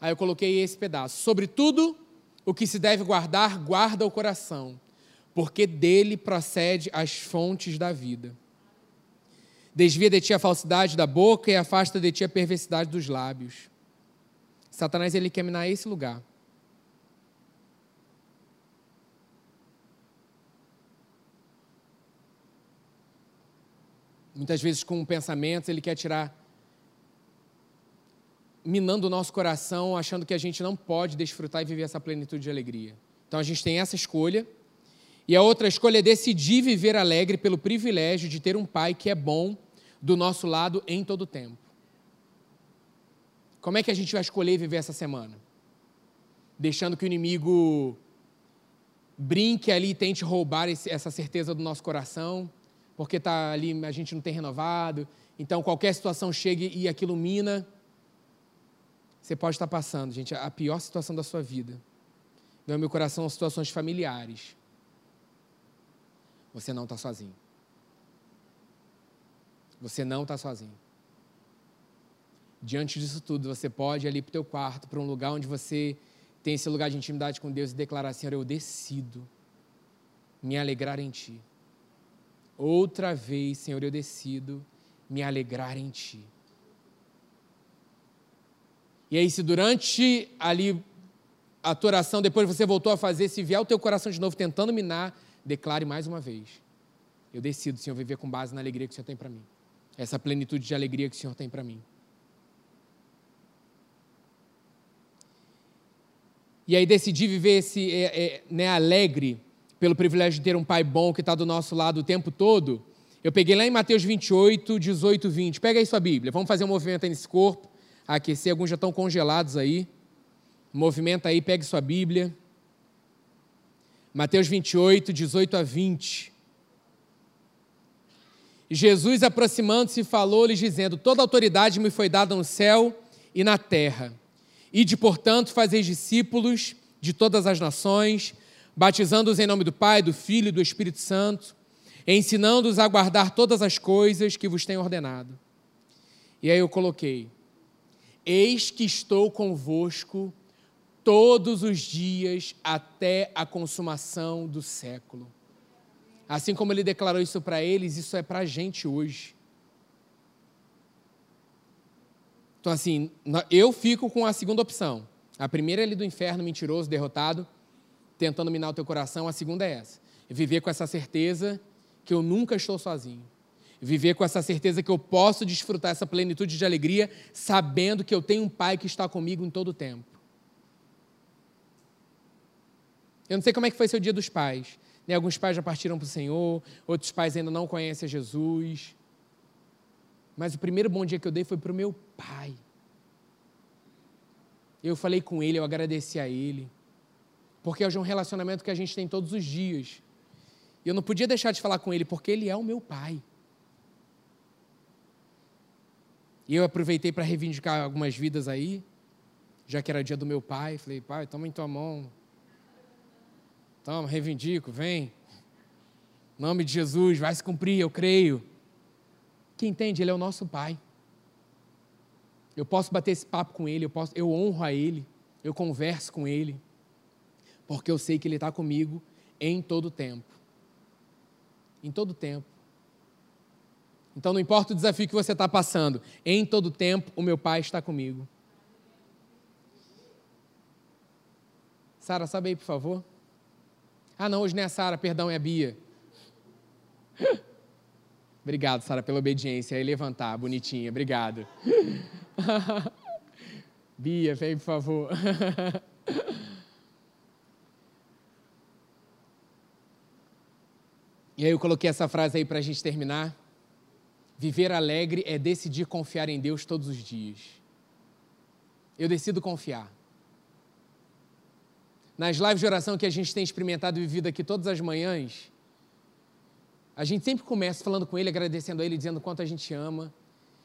Aí 0.00 0.10
eu 0.10 0.16
coloquei 0.16 0.60
esse 0.60 0.76
pedaço. 0.76 1.22
Sobretudo, 1.22 1.96
o 2.44 2.52
que 2.52 2.66
se 2.66 2.78
deve 2.78 3.04
guardar, 3.04 3.58
guarda 3.58 4.04
o 4.04 4.10
coração, 4.10 4.78
porque 5.32 5.66
dele 5.66 6.16
procede 6.16 6.90
as 6.92 7.16
fontes 7.16 7.78
da 7.78 7.92
vida. 7.92 8.36
Desvia 9.74 10.08
de 10.08 10.20
ti 10.20 10.32
a 10.32 10.38
falsidade 10.38 10.96
da 10.96 11.06
boca 11.06 11.50
e 11.50 11.56
afasta 11.56 11.98
de 11.98 12.12
ti 12.12 12.22
a 12.22 12.28
perversidade 12.28 12.90
dos 12.90 13.08
lábios. 13.08 13.68
Satanás 14.70 15.14
ele 15.14 15.28
quer 15.28 15.42
minar 15.42 15.68
esse 15.68 15.88
lugar. 15.88 16.22
Muitas 24.34 24.62
vezes 24.62 24.84
com 24.84 25.04
pensamentos 25.04 25.68
ele 25.68 25.80
quer 25.80 25.94
tirar 25.94 26.36
minando 28.64 29.06
o 29.06 29.10
nosso 29.10 29.32
coração, 29.32 29.96
achando 29.96 30.24
que 30.24 30.34
a 30.34 30.38
gente 30.38 30.62
não 30.62 30.74
pode 30.74 31.16
desfrutar 31.16 31.62
e 31.62 31.64
viver 31.64 31.82
essa 31.82 32.00
plenitude 32.00 32.42
de 32.42 32.50
alegria. 32.50 32.96
Então 33.28 33.38
a 33.38 33.42
gente 33.42 33.62
tem 33.62 33.78
essa 33.78 33.94
escolha 33.94 34.46
e 35.26 35.34
a 35.34 35.42
outra 35.42 35.66
escolha 35.66 35.98
é 35.98 36.02
decidir 36.02 36.62
viver 36.62 36.96
alegre 36.96 37.36
pelo 37.36 37.58
privilégio 37.58 38.28
de 38.28 38.40
ter 38.40 38.56
um 38.56 38.64
pai 38.64 38.94
que 38.94 39.10
é 39.10 39.14
bom 39.14 39.56
do 40.04 40.18
nosso 40.18 40.46
lado 40.46 40.84
em 40.86 41.02
todo 41.02 41.22
o 41.22 41.26
tempo. 41.26 41.56
Como 43.58 43.78
é 43.78 43.82
que 43.82 43.90
a 43.90 43.94
gente 43.94 44.12
vai 44.12 44.20
escolher 44.20 44.58
viver 44.58 44.76
essa 44.76 44.92
semana? 44.92 45.34
Deixando 46.58 46.94
que 46.94 47.06
o 47.06 47.06
inimigo 47.06 47.96
brinque 49.16 49.72
ali 49.72 49.90
e 49.90 49.94
tente 49.94 50.22
roubar 50.22 50.68
esse, 50.68 50.90
essa 50.90 51.10
certeza 51.10 51.54
do 51.54 51.62
nosso 51.62 51.82
coração, 51.82 52.50
porque 52.98 53.18
tá 53.18 53.52
ali 53.52 53.82
a 53.82 53.90
gente 53.90 54.14
não 54.14 54.20
tem 54.20 54.34
renovado, 54.34 55.08
então 55.38 55.62
qualquer 55.62 55.94
situação 55.94 56.30
chega 56.30 56.66
e 56.66 56.86
aquilo 56.86 57.16
mina. 57.16 57.66
Você 59.22 59.34
pode 59.34 59.56
estar 59.56 59.66
passando, 59.66 60.12
gente, 60.12 60.34
a 60.34 60.50
pior 60.50 60.78
situação 60.80 61.16
da 61.16 61.22
sua 61.22 61.40
vida. 61.40 61.80
Meu, 62.66 62.78
meu 62.78 62.90
coração 62.90 63.24
são 63.24 63.30
situações 63.30 63.70
familiares. 63.70 64.54
Você 66.52 66.74
não 66.74 66.82
está 66.82 66.98
sozinho. 66.98 67.43
Você 69.84 70.02
não 70.02 70.22
está 70.22 70.38
sozinho. 70.38 70.72
Diante 72.62 72.98
disso 72.98 73.20
tudo, 73.20 73.54
você 73.54 73.68
pode 73.68 74.06
ir 74.06 74.08
ali 74.08 74.22
para 74.22 74.30
o 74.30 74.32
teu 74.32 74.42
quarto, 74.42 74.88
para 74.88 74.98
um 74.98 75.06
lugar 75.06 75.30
onde 75.30 75.46
você 75.46 75.94
tem 76.42 76.54
esse 76.54 76.66
lugar 76.70 76.88
de 76.88 76.96
intimidade 76.96 77.38
com 77.38 77.52
Deus 77.52 77.72
e 77.72 77.74
declarar, 77.74 78.14
Senhor, 78.14 78.32
eu 78.32 78.42
decido 78.46 79.28
me 80.42 80.56
alegrar 80.56 80.98
em 80.98 81.10
Ti. 81.10 81.38
Outra 82.56 83.14
vez, 83.14 83.58
Senhor, 83.58 83.82
eu 83.82 83.90
decido 83.90 84.64
me 85.08 85.22
alegrar 85.22 85.76
em 85.76 85.90
Ti. 85.90 86.24
E 89.10 89.18
aí, 89.18 89.30
se 89.30 89.42
durante 89.42 90.30
ali 90.40 90.82
a 91.62 91.74
tua 91.74 91.88
oração, 91.88 92.22
depois 92.22 92.48
você 92.48 92.64
voltou 92.64 92.90
a 92.90 92.96
fazer, 92.96 93.28
se 93.28 93.42
vier 93.42 93.60
o 93.60 93.66
teu 93.66 93.78
coração 93.78 94.10
de 94.10 94.18
novo 94.18 94.34
tentando 94.34 94.72
minar, 94.72 95.14
declare 95.44 95.84
mais 95.84 96.06
uma 96.06 96.22
vez. 96.22 96.48
Eu 97.34 97.42
decido, 97.42 97.78
Senhor, 97.78 97.94
viver 97.94 98.16
com 98.16 98.30
base 98.30 98.54
na 98.54 98.62
alegria 98.62 98.86
que 98.86 98.92
o 98.92 98.94
Senhor 98.94 99.04
tem 99.04 99.14
para 99.14 99.28
mim. 99.28 99.42
Essa 99.96 100.18
plenitude 100.18 100.66
de 100.66 100.74
alegria 100.74 101.08
que 101.08 101.16
o 101.16 101.18
Senhor 101.18 101.34
tem 101.34 101.48
para 101.48 101.62
mim. 101.62 101.80
E 106.66 106.74
aí 106.74 106.86
decidi 106.86 107.26
viver 107.26 107.58
esse 107.58 107.92
é, 107.92 108.04
é, 108.04 108.42
né, 108.50 108.68
alegre 108.68 109.38
pelo 109.78 109.94
privilégio 109.94 110.40
de 110.40 110.44
ter 110.44 110.56
um 110.56 110.64
pai 110.64 110.82
bom 110.82 111.12
que 111.12 111.20
está 111.20 111.34
do 111.34 111.44
nosso 111.44 111.74
lado 111.74 112.00
o 112.00 112.02
tempo 112.02 112.30
todo. 112.30 112.82
Eu 113.22 113.30
peguei 113.30 113.54
lá 113.54 113.66
em 113.66 113.70
Mateus 113.70 114.02
28, 114.02 114.78
18, 114.78 115.30
20. 115.30 115.60
Pega 115.60 115.78
aí 115.78 115.86
sua 115.86 116.00
Bíblia. 116.00 116.32
Vamos 116.32 116.48
fazer 116.48 116.64
um 116.64 116.68
movimento 116.68 117.04
aí 117.04 117.10
nesse 117.10 117.28
corpo. 117.28 117.70
Aquecer, 118.06 118.52
alguns 118.52 118.68
já 118.68 118.74
estão 118.74 118.92
congelados 118.92 119.56
aí. 119.56 119.86
Movimenta 120.72 121.28
aí, 121.28 121.40
pegue 121.40 121.64
sua 121.64 121.80
Bíblia. 121.80 122.34
Mateus 124.12 124.46
28, 124.46 125.12
18 125.12 125.56
a 125.56 125.62
20. 125.62 126.33
Jesus, 128.70 129.22
aproximando-se, 129.22 130.02
falou-lhes, 130.04 130.58
dizendo: 130.58 130.96
Toda 130.96 131.22
autoridade 131.22 131.78
me 131.78 131.90
foi 131.90 132.08
dada 132.08 132.34
no 132.34 132.44
céu 132.44 132.96
e 133.34 133.44
na 133.44 133.58
terra. 133.58 134.12
Ide, 134.72 134.96
portanto, 134.96 135.52
fazeis 135.52 135.86
discípulos 135.86 136.74
de 137.00 137.12
todas 137.12 137.46
as 137.46 137.60
nações, 137.60 138.34
batizando-os 138.74 139.38
em 139.38 139.46
nome 139.46 139.62
do 139.62 139.72
Pai, 139.72 140.02
do 140.02 140.12
Filho 140.12 140.48
e 140.48 140.52
do 140.52 140.62
Espírito 140.62 140.98
Santo, 140.98 141.54
ensinando-os 142.06 142.78
a 142.78 142.88
guardar 142.88 143.34
todas 143.34 143.62
as 143.62 143.78
coisas 143.78 144.36
que 144.36 144.48
vos 144.48 144.64
tenho 144.66 144.80
ordenado. 144.80 145.38
E 146.42 146.50
aí 146.50 146.58
eu 146.58 146.68
coloquei: 146.68 147.28
Eis 148.24 148.70
que 148.70 148.84
estou 148.84 149.30
convosco 149.30 150.32
todos 151.04 151.62
os 151.62 151.80
dias 151.80 152.54
até 152.64 153.30
a 153.34 153.44
consumação 153.44 154.46
do 154.46 154.62
século. 154.62 155.30
Assim 156.28 156.54
como 156.54 156.72
ele 156.72 156.82
declarou 156.82 157.20
isso 157.20 157.40
para 157.40 157.62
eles, 157.62 157.96
isso 157.96 158.16
é 158.16 158.22
para 158.22 158.40
a 158.40 158.44
gente 158.44 158.88
hoje. 158.88 159.34
Então, 162.60 162.72
assim, 162.72 163.10
eu 163.50 163.72
fico 163.72 164.08
com 164.08 164.24
a 164.24 164.32
segunda 164.32 164.62
opção. 164.62 165.06
A 165.38 165.48
primeira 165.48 165.82
é 165.82 165.84
ali 165.84 165.94
do 165.94 166.04
inferno, 166.04 166.42
mentiroso, 166.42 166.88
derrotado, 166.88 167.46
tentando 168.16 168.50
minar 168.50 168.70
o 168.70 168.72
teu 168.72 168.84
coração. 168.84 169.28
A 169.28 169.32
segunda 169.32 169.66
é 169.66 169.72
essa: 169.72 170.00
viver 170.30 170.62
com 170.62 170.70
essa 170.70 170.86
certeza 170.86 171.60
que 172.04 172.14
eu 172.14 172.22
nunca 172.22 172.56
estou 172.56 172.78
sozinho. 172.78 173.22
Viver 173.80 174.14
com 174.14 174.24
essa 174.24 174.40
certeza 174.40 174.82
que 174.82 174.90
eu 174.90 174.98
posso 174.98 175.44
desfrutar 175.44 175.90
essa 175.90 176.06
plenitude 176.06 176.56
de 176.56 176.64
alegria, 176.64 177.10
sabendo 177.34 178.02
que 178.02 178.14
eu 178.14 178.22
tenho 178.22 178.44
um 178.44 178.48
Pai 178.48 178.78
que 178.78 178.86
está 178.86 179.06
comigo 179.06 179.44
em 179.44 179.50
todo 179.50 179.68
o 179.68 179.74
tempo. 179.74 180.04
Eu 183.28 183.36
não 183.36 183.42
sei 183.42 183.52
como 183.52 183.66
é 183.66 183.70
que 183.70 183.76
foi 183.76 183.88
seu 183.88 184.00
dia 184.00 184.12
dos 184.12 184.30
pais. 184.30 184.78
Né? 185.06 185.14
Alguns 185.14 185.38
pais 185.38 185.56
já 185.56 185.62
partiram 185.62 185.98
para 185.98 186.04
o 186.04 186.08
Senhor, 186.08 186.62
outros 186.86 187.12
pais 187.12 187.36
ainda 187.36 187.50
não 187.50 187.66
conhecem 187.66 188.06
a 188.06 188.08
Jesus. 188.08 188.94
Mas 190.36 190.54
o 190.54 190.58
primeiro 190.58 190.90
bom 190.90 191.04
dia 191.04 191.18
que 191.18 191.28
eu 191.28 191.32
dei 191.32 191.44
foi 191.44 191.56
para 191.56 191.70
o 191.70 191.74
meu 191.74 191.94
pai. 192.16 192.54
Eu 194.82 194.96
falei 194.96 195.20
com 195.20 195.42
ele, 195.42 195.58
eu 195.58 195.64
agradeci 195.64 196.18
a 196.18 196.28
ele. 196.28 196.70
Porque 197.62 197.82
é 197.82 197.88
um 197.88 198.02
relacionamento 198.02 198.62
que 198.62 198.70
a 198.70 198.74
gente 198.74 198.94
tem 198.94 199.08
todos 199.08 199.32
os 199.32 199.44
dias. 199.44 200.02
E 200.84 200.88
eu 200.88 200.94
não 200.94 201.02
podia 201.02 201.26
deixar 201.26 201.52
de 201.52 201.62
falar 201.62 201.78
com 201.78 201.94
ele, 201.94 202.04
porque 202.04 202.30
ele 202.30 202.48
é 202.48 202.56
o 202.56 202.62
meu 202.62 202.80
pai. 202.80 203.22
E 206.46 206.54
eu 206.54 206.64
aproveitei 206.64 207.10
para 207.10 207.24
reivindicar 207.24 207.82
algumas 207.82 208.14
vidas 208.14 208.48
aí, 208.48 208.82
já 209.66 209.80
que 209.80 209.90
era 209.90 210.04
dia 210.04 210.16
do 210.16 210.26
meu 210.26 210.42
pai. 210.42 210.76
Falei, 210.76 211.00
pai, 211.00 211.26
toma 211.26 211.48
em 211.48 211.50
tua 211.50 211.66
mão. 211.66 212.10
Toma, 213.84 214.08
reivindico, 214.08 214.72
vem. 214.72 215.12
Em 216.38 216.42
nome 216.42 216.64
de 216.64 216.72
Jesus, 216.72 217.18
vai 217.18 217.34
se 217.34 217.44
cumprir, 217.44 217.78
eu 217.78 217.90
creio. 217.90 218.42
Que 219.58 219.66
entende, 219.66 220.02
Ele 220.02 220.10
é 220.10 220.14
o 220.14 220.18
nosso 220.18 220.46
Pai. 220.46 220.78
Eu 222.56 222.64
posso 222.64 222.90
bater 222.90 223.10
esse 223.10 223.26
papo 223.26 223.52
com 223.52 223.68
Ele, 223.68 223.84
eu, 223.84 223.90
posso, 223.90 224.12
eu 224.14 224.32
honro 224.32 224.64
a 224.64 224.72
Ele, 224.72 225.06
eu 225.42 225.52
converso 225.52 226.10
com 226.12 226.26
Ele, 226.26 226.58
porque 227.66 227.90
eu 227.90 227.98
sei 227.98 228.18
que 228.18 228.26
Ele 228.26 228.36
está 228.36 228.50
comigo 228.50 229.02
em 229.38 229.60
todo 229.60 229.90
tempo. 229.90 230.32
Em 231.82 231.90
todo 231.90 232.14
tempo. 232.14 232.46
Então 234.16 234.32
não 234.32 234.40
importa 234.40 234.72
o 234.72 234.76
desafio 234.76 235.06
que 235.06 235.14
você 235.14 235.32
está 235.32 235.46
passando, 235.46 236.00
em 236.24 236.46
todo 236.46 236.70
tempo 236.70 237.12
o 237.14 237.22
meu 237.22 237.36
Pai 237.36 237.60
está 237.60 237.82
comigo. 237.82 238.26
Sara, 241.98 242.26
sabe 242.26 242.50
aí, 242.50 242.56
por 242.56 242.64
favor? 242.64 243.04
Ah, 244.18 244.28
não, 244.28 244.42
hoje 244.42 244.54
não 244.54 244.62
é 244.62 244.68
Sara, 244.68 244.96
perdão, 244.96 245.30
é 245.30 245.38
Bia. 245.38 245.76
Obrigado, 248.44 248.82
Sara, 248.82 249.02
pela 249.02 249.18
obediência. 249.18 249.76
Aí 249.76 249.82
levantar, 249.82 250.36
bonitinha. 250.36 250.90
Obrigado. 250.90 251.46
Bia, 253.96 254.34
vem, 254.34 254.58
por 254.58 254.64
favor. 254.64 255.10
e 261.36 261.44
aí 261.44 261.50
eu 261.50 261.58
coloquei 261.58 261.88
essa 261.88 262.06
frase 262.08 262.38
aí 262.38 262.44
para 262.44 262.58
a 262.58 262.62
gente 262.62 262.82
terminar. 262.82 263.34
Viver 264.36 264.72
alegre 264.72 265.22
é 265.26 265.38
decidir 265.38 265.86
confiar 265.86 266.28
em 266.28 266.40
Deus 266.40 266.64
todos 266.64 266.88
os 266.88 266.96
dias. 266.96 267.38
Eu 268.98 269.08
decido 269.08 269.40
confiar. 269.40 269.93
Nas 272.16 272.36
lives 272.36 272.60
de 272.60 272.66
oração 272.66 272.96
que 272.96 273.06
a 273.06 273.10
gente 273.10 273.34
tem 273.34 273.42
experimentado 273.42 273.98
e 273.98 274.02
vivido 274.02 274.28
aqui 274.28 274.44
todas 274.44 274.66
as 274.66 274.80
manhãs, 274.80 275.50
a 276.96 277.04
gente 277.04 277.24
sempre 277.24 277.44
começa 277.44 277.82
falando 277.82 278.06
com 278.06 278.16
Ele, 278.16 278.28
agradecendo 278.28 278.82
a 278.82 278.84
Ele, 278.84 278.96
dizendo 278.96 279.20
quanto 279.20 279.42
a 279.42 279.44
gente 279.44 279.74
ama. 279.74 280.14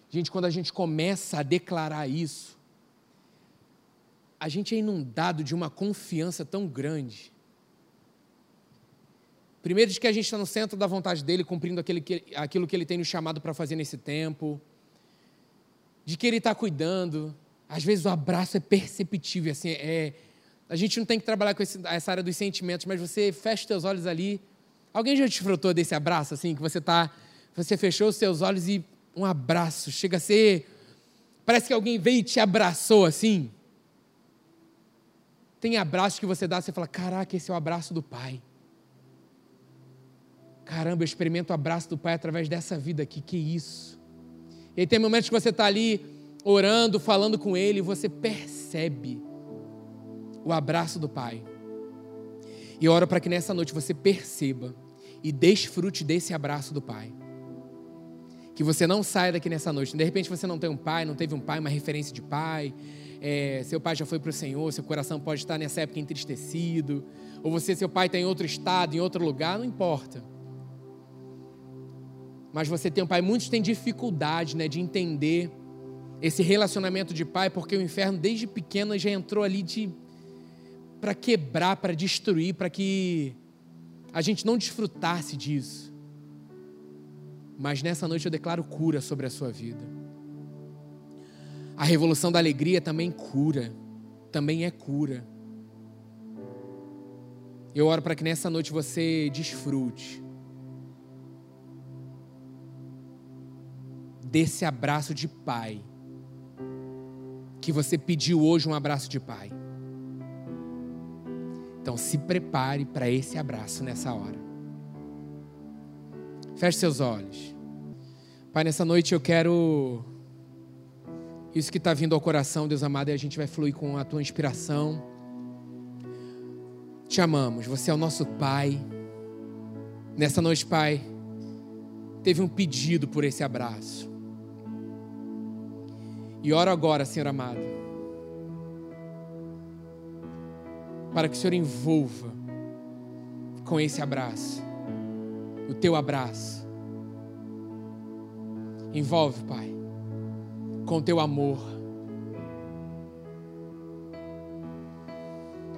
Gente, 0.10 0.30
quando 0.30 0.45
a 0.45 0.50
gente 0.50 0.72
começa 0.72 1.39
a 1.39 1.43
declarar 1.43 2.08
isso, 2.08 2.58
a 4.39 4.47
gente 4.47 4.76
é 4.76 4.78
inundado 4.78 5.43
de 5.43 5.54
uma 5.54 5.70
confiança 5.70 6.45
tão 6.45 6.68
grande. 6.68 7.32
Primeiro, 9.62 9.91
de 9.91 10.00
que 10.00 10.08
a 10.08 10.12
gente 10.12 10.26
está 10.26 10.38
no 10.38 10.45
centro 10.45 10.78
da 10.78 10.88
vontade 10.88 11.24
dele, 11.24 11.43
cumprindo 11.43 11.82
aquele 11.82 12.00
que, 12.00 12.24
aquilo 12.36 12.66
que 12.66 12.76
ele 12.76 12.86
tem 12.86 12.97
nos 12.97 13.08
chamado 13.08 13.41
para 13.41 13.54
fazer 13.54 13.76
nesse 13.76 13.97
tempo. 13.97 14.62
De 16.06 16.16
que 16.16 16.26
ele 16.26 16.38
está 16.38 16.56
cuidando. 16.56 17.36
Às 17.68 17.84
vezes 17.84 18.06
o 18.06 18.10
abraço 18.10 18.56
é 18.56 18.60
perceptível, 18.60 19.52
assim, 19.52 19.70
é, 19.70 20.14
a 20.70 20.76
gente 20.76 21.00
não 21.00 21.06
tem 21.06 21.20
que 21.20 21.26
trabalhar 21.26 21.54
com 21.56 21.64
esse, 21.64 21.80
essa 21.86 22.12
área 22.12 22.24
dos 22.24 22.38
sentimentos, 22.38 22.86
mas 22.86 23.02
você 23.02 23.32
fecha 23.32 23.64
os 23.64 23.68
seus 23.68 23.84
olhos 23.84 24.06
ali 24.06 24.40
Alguém 24.94 25.16
já 25.16 25.26
desfrutou 25.26 25.74
desse 25.74 25.94
abraço 25.94 26.34
assim 26.34 26.56
que 26.56 26.62
você 26.62 26.82
tá, 26.82 27.12
você 27.56 27.78
fechou 27.78 28.10
os 28.10 28.16
seus 28.16 28.42
olhos 28.42 28.68
e 28.68 28.84
um 29.16 29.24
abraço 29.24 29.92
chega 29.92 30.18
a 30.18 30.20
ser 30.20 30.68
parece 31.46 31.68
que 31.68 31.74
alguém 31.74 32.00
veio 32.00 32.20
e 32.20 32.24
te 32.24 32.40
abraçou 32.40 33.06
assim. 33.06 33.52
Tem 35.60 35.78
abraços 35.78 36.20
que 36.20 36.26
você 36.26 36.48
dá, 36.48 36.62
você 36.62 36.72
fala: 36.72 36.88
"Caraca, 36.88 37.36
esse 37.36 37.52
é 37.52 37.54
o 37.54 37.58
abraço 37.58 37.94
do 37.94 38.02
Pai". 38.02 38.42
Caramba, 40.66 41.04
eu 41.04 41.06
experimento 41.06 41.52
o 41.52 41.54
abraço 41.54 41.90
do 41.90 41.98
Pai 41.98 42.14
através 42.14 42.48
dessa 42.48 42.78
vida 42.78 43.04
aqui, 43.04 43.22
que 43.22 43.38
isso. 43.38 44.00
E 44.76 44.82
aí 44.82 44.88
tem 44.88 45.00
momentos 45.00 45.30
que 45.30 45.36
você 45.36 45.50
está 45.50 45.66
ali 45.66 46.06
orando, 46.44 47.00
falando 47.00 47.38
com 47.38 47.58
Ele, 47.58 47.80
e 47.80 47.82
você 47.82 48.08
percebe 48.08 49.22
o 50.44 50.52
abraço 50.52 51.00
do 51.00 51.10
Pai. 51.10 51.44
E 52.80 52.88
oro 52.88 53.08
para 53.08 53.20
que 53.20 53.30
nessa 53.30 53.54
noite 53.54 53.74
você 53.74 53.94
perceba 53.94 54.74
e 55.24 55.32
desfrute 55.32 56.04
desse 56.04 56.34
abraço 56.34 56.74
do 56.74 56.82
Pai. 56.82 57.14
Que 58.56 58.64
você 58.64 58.88
não 58.88 59.04
saia 59.04 59.34
daqui 59.34 59.50
nessa 59.50 59.72
noite. 59.72 59.96
De 59.96 60.04
repente 60.04 60.30
você 60.30 60.46
não 60.46 60.58
tem 60.58 60.70
um 60.70 60.78
pai, 60.78 61.06
não 61.06 61.16
teve 61.16 61.34
um 61.34 61.40
pai, 61.40 61.60
uma 61.60 61.70
referência 61.70 62.14
de 62.14 62.22
pai. 62.22 62.74
É, 63.22 63.62
seu 63.66 63.80
pai 63.80 63.96
já 63.96 64.06
foi 64.06 64.20
para 64.20 64.30
o 64.30 64.34
Senhor, 64.34 64.72
seu 64.72 64.84
coração 64.84 65.20
pode 65.20 65.42
estar 65.42 65.58
nessa 65.58 65.82
época 65.82 66.00
entristecido. 66.00 67.06
Ou 67.42 67.52
você, 67.52 67.76
seu 67.76 67.88
pai 67.88 68.08
está 68.08 68.18
em 68.18 68.26
outro 68.26 68.46
estado, 68.46 68.96
em 68.96 69.00
outro 69.00 69.24
lugar, 69.24 69.58
não 69.58 69.66
importa. 69.66 70.24
Mas 72.52 72.68
você 72.68 72.90
tem 72.90 73.04
um 73.04 73.08
pai, 73.08 73.22
muitos 73.22 73.48
têm 73.48 73.62
dificuldade 73.62 74.58
né, 74.58 74.68
de 74.68 74.80
entender 74.80 75.52
esse 76.22 76.44
relacionamento 76.44 77.14
de 77.14 77.24
pai, 77.24 77.50
porque 77.50 77.78
o 77.78 77.82
inferno 77.82 78.18
desde 78.18 78.46
pequeno 78.48 78.98
já 78.98 79.10
entrou 79.10 79.44
ali 79.44 79.62
de 79.62 79.90
para 81.00 81.14
quebrar, 81.14 81.78
para 81.78 81.93
destruir, 81.93 82.54
para 82.54 82.70
que 82.70 83.36
a 84.12 84.22
gente 84.22 84.45
não 84.45 84.58
desfrutasse 84.58 85.38
disso. 85.38 85.93
Mas 87.58 87.84
nessa 87.84 88.08
noite 88.08 88.26
eu 88.26 88.32
declaro 88.32 88.64
cura 88.64 89.02
sobre 89.02 89.26
a 89.26 89.30
sua 89.30 89.52
vida. 89.52 89.84
A 91.76 91.84
revolução 91.84 92.32
da 92.32 92.39
alegria 92.39 92.82
também 92.82 93.12
cura, 93.12 93.74
também 94.32 94.66
é 94.66 94.72
cura. 94.72 95.26
Eu 97.74 97.88
oro 97.88 98.02
para 98.02 98.16
que 98.16 98.24
nessa 98.24 98.50
noite 98.50 98.72
você 98.72 99.30
desfrute 99.30 100.24
desse 104.26 104.64
abraço 104.64 105.14
de 105.14 105.28
pai 105.28 105.84
que 107.62 107.72
você 107.72 107.97
pediu 107.97 108.41
hoje 108.41 108.68
um 108.68 108.74
abraço 108.74 109.10
de 109.10 109.20
pai. 109.20 109.52
Então 111.82 111.98
se 111.98 112.18
prepare 112.18 112.86
para 112.86 113.10
esse 113.10 113.38
abraço 113.38 113.84
nessa 113.84 114.14
hora. 114.14 114.38
Feche 116.56 116.78
seus 116.78 117.00
olhos. 117.00 117.56
Pai, 118.52 118.64
nessa 118.64 118.84
noite 118.84 119.14
eu 119.14 119.20
quero. 119.20 120.04
Isso 121.56 121.72
que 121.72 121.78
está 121.78 121.94
vindo 121.94 122.14
ao 122.14 122.22
coração, 122.22 122.68
Deus 122.68 122.84
amado, 122.84 123.10
e 123.10 123.12
a 123.12 123.18
gente 123.18 123.38
vai 123.38 123.48
fluir 123.48 123.74
com 123.74 123.98
a 123.98 124.04
tua 124.04 124.22
inspiração. 124.22 125.02
Te 127.08 127.22
amamos, 127.22 127.66
você 127.66 127.90
é 127.90 127.94
o 127.94 127.98
nosso 127.98 128.26
Pai. 128.26 128.80
Nessa 130.16 130.42
noite, 130.42 130.66
Pai, 130.66 131.02
teve 132.22 132.42
um 132.42 132.48
pedido 132.48 133.08
por 133.08 133.24
esse 133.24 133.44
abraço. 133.44 134.12
E 136.44 136.54
oro 136.54 136.70
agora, 136.70 137.06
Senhor 137.06 137.28
amado, 137.28 137.60
para 141.14 141.28
que 141.28 141.36
o 141.36 141.38
Senhor 141.38 141.53
envolva 141.53 142.34
com 143.66 143.80
esse 143.80 144.01
abraço, 144.01 144.62
o 145.70 145.74
teu 145.74 145.95
abraço. 145.95 146.68
Envolve, 148.93 149.43
Pai, 149.43 149.72
com 150.86 150.97
o 150.97 151.01
teu 151.01 151.20
amor. 151.20 151.60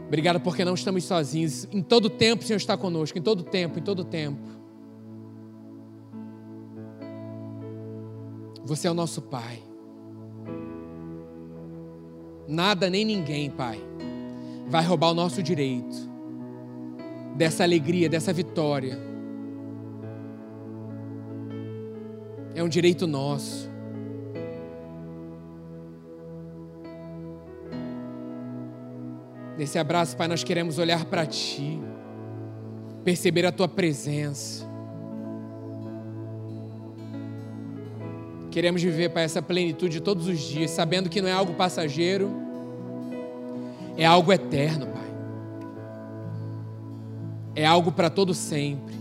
Obrigado 0.07 0.41
porque 0.41 0.65
não 0.65 0.73
estamos 0.73 1.03
sozinhos. 1.05 1.67
Em 1.71 1.81
todo 1.81 2.09
tempo 2.09 2.43
o 2.43 2.45
Senhor 2.45 2.57
está 2.57 2.75
conosco, 2.75 3.17
em 3.17 3.21
todo 3.21 3.43
tempo, 3.43 3.79
em 3.79 3.81
todo 3.81 4.03
tempo. 4.03 4.41
Você 8.63 8.87
é 8.87 8.91
o 8.91 8.93
nosso 8.93 9.21
Pai. 9.21 9.61
Nada 12.47 12.89
nem 12.89 13.05
ninguém, 13.05 13.49
Pai, 13.49 13.79
vai 14.71 14.85
roubar 14.85 15.11
o 15.11 15.13
nosso 15.13 15.43
direito 15.43 16.09
dessa 17.35 17.61
alegria, 17.63 18.07
dessa 18.07 18.31
vitória. 18.31 18.97
É 22.55 22.63
um 22.63 22.69
direito 22.69 23.05
nosso. 23.05 23.69
Nesse 29.57 29.77
abraço, 29.77 30.15
Pai, 30.15 30.29
nós 30.29 30.41
queremos 30.41 30.77
olhar 30.77 31.03
para 31.03 31.25
Ti, 31.25 31.77
perceber 33.03 33.45
a 33.45 33.51
Tua 33.51 33.67
presença. 33.67 34.65
Queremos 38.49 38.81
viver 38.81 39.09
para 39.09 39.21
essa 39.21 39.41
plenitude 39.41 39.99
todos 39.99 40.27
os 40.27 40.39
dias, 40.39 40.71
sabendo 40.71 41.09
que 41.09 41.21
não 41.21 41.27
é 41.27 41.33
algo 41.33 41.53
passageiro, 41.55 42.50
é 43.97 44.05
algo 44.05 44.31
eterno, 44.31 44.87
Pai. 44.87 45.11
É 47.55 47.65
algo 47.65 47.91
para 47.91 48.09
todo 48.09 48.33
sempre. 48.33 48.95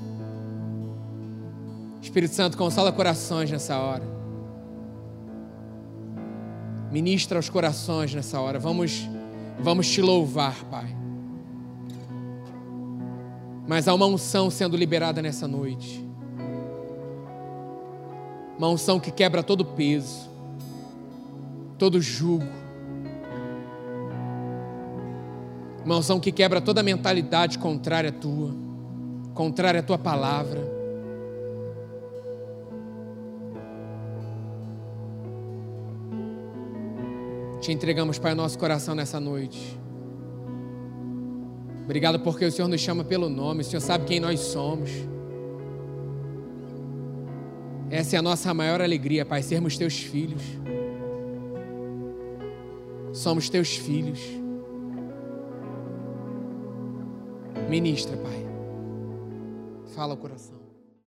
Espírito 2.02 2.34
Santo, 2.34 2.56
consola 2.56 2.92
corações 2.92 3.50
nessa 3.50 3.78
hora. 3.78 4.02
Ministra 6.90 7.38
os 7.38 7.48
corações 7.48 8.12
nessa 8.12 8.40
hora. 8.40 8.58
Vamos, 8.58 9.08
vamos 9.60 9.88
te 9.88 10.02
louvar, 10.02 10.64
Pai. 10.64 10.96
Mas 13.68 13.86
há 13.86 13.94
uma 13.94 14.06
unção 14.06 14.50
sendo 14.50 14.76
liberada 14.76 15.22
nessa 15.22 15.46
noite. 15.46 16.04
Uma 18.58 18.68
unção 18.68 18.98
que 18.98 19.12
quebra 19.12 19.42
todo 19.42 19.64
peso, 19.64 20.28
todo 21.78 22.00
jugo. 22.00 22.59
Uma 25.84 25.96
unção 25.96 26.20
que 26.20 26.30
quebra 26.30 26.60
toda 26.60 26.82
mentalidade 26.82 27.58
contrária 27.58 28.10
à 28.10 28.12
tua, 28.12 28.54
contrária 29.34 29.80
à 29.80 29.82
tua 29.82 29.98
palavra. 29.98 30.60
Te 37.60 37.72
entregamos, 37.72 38.18
Pai, 38.18 38.34
nosso 38.34 38.58
coração 38.58 38.94
nessa 38.94 39.20
noite. 39.20 39.78
Obrigado 41.84 42.20
porque 42.20 42.44
o 42.44 42.52
Senhor 42.52 42.68
nos 42.68 42.80
chama 42.80 43.02
pelo 43.02 43.28
nome, 43.28 43.62
o 43.62 43.64
Senhor 43.64 43.80
sabe 43.80 44.04
quem 44.04 44.20
nós 44.20 44.40
somos. 44.40 44.90
Essa 47.90 48.16
é 48.16 48.18
a 48.18 48.22
nossa 48.22 48.54
maior 48.54 48.80
alegria, 48.80 49.26
Pai, 49.26 49.42
sermos 49.42 49.76
teus 49.76 49.98
filhos. 49.98 50.42
Somos 53.12 53.48
teus 53.48 53.76
filhos. 53.76 54.39
Ministra, 57.70 58.16
Pai. 58.16 58.44
Fala 59.94 60.14
o 60.14 60.16
coração. 60.16 60.59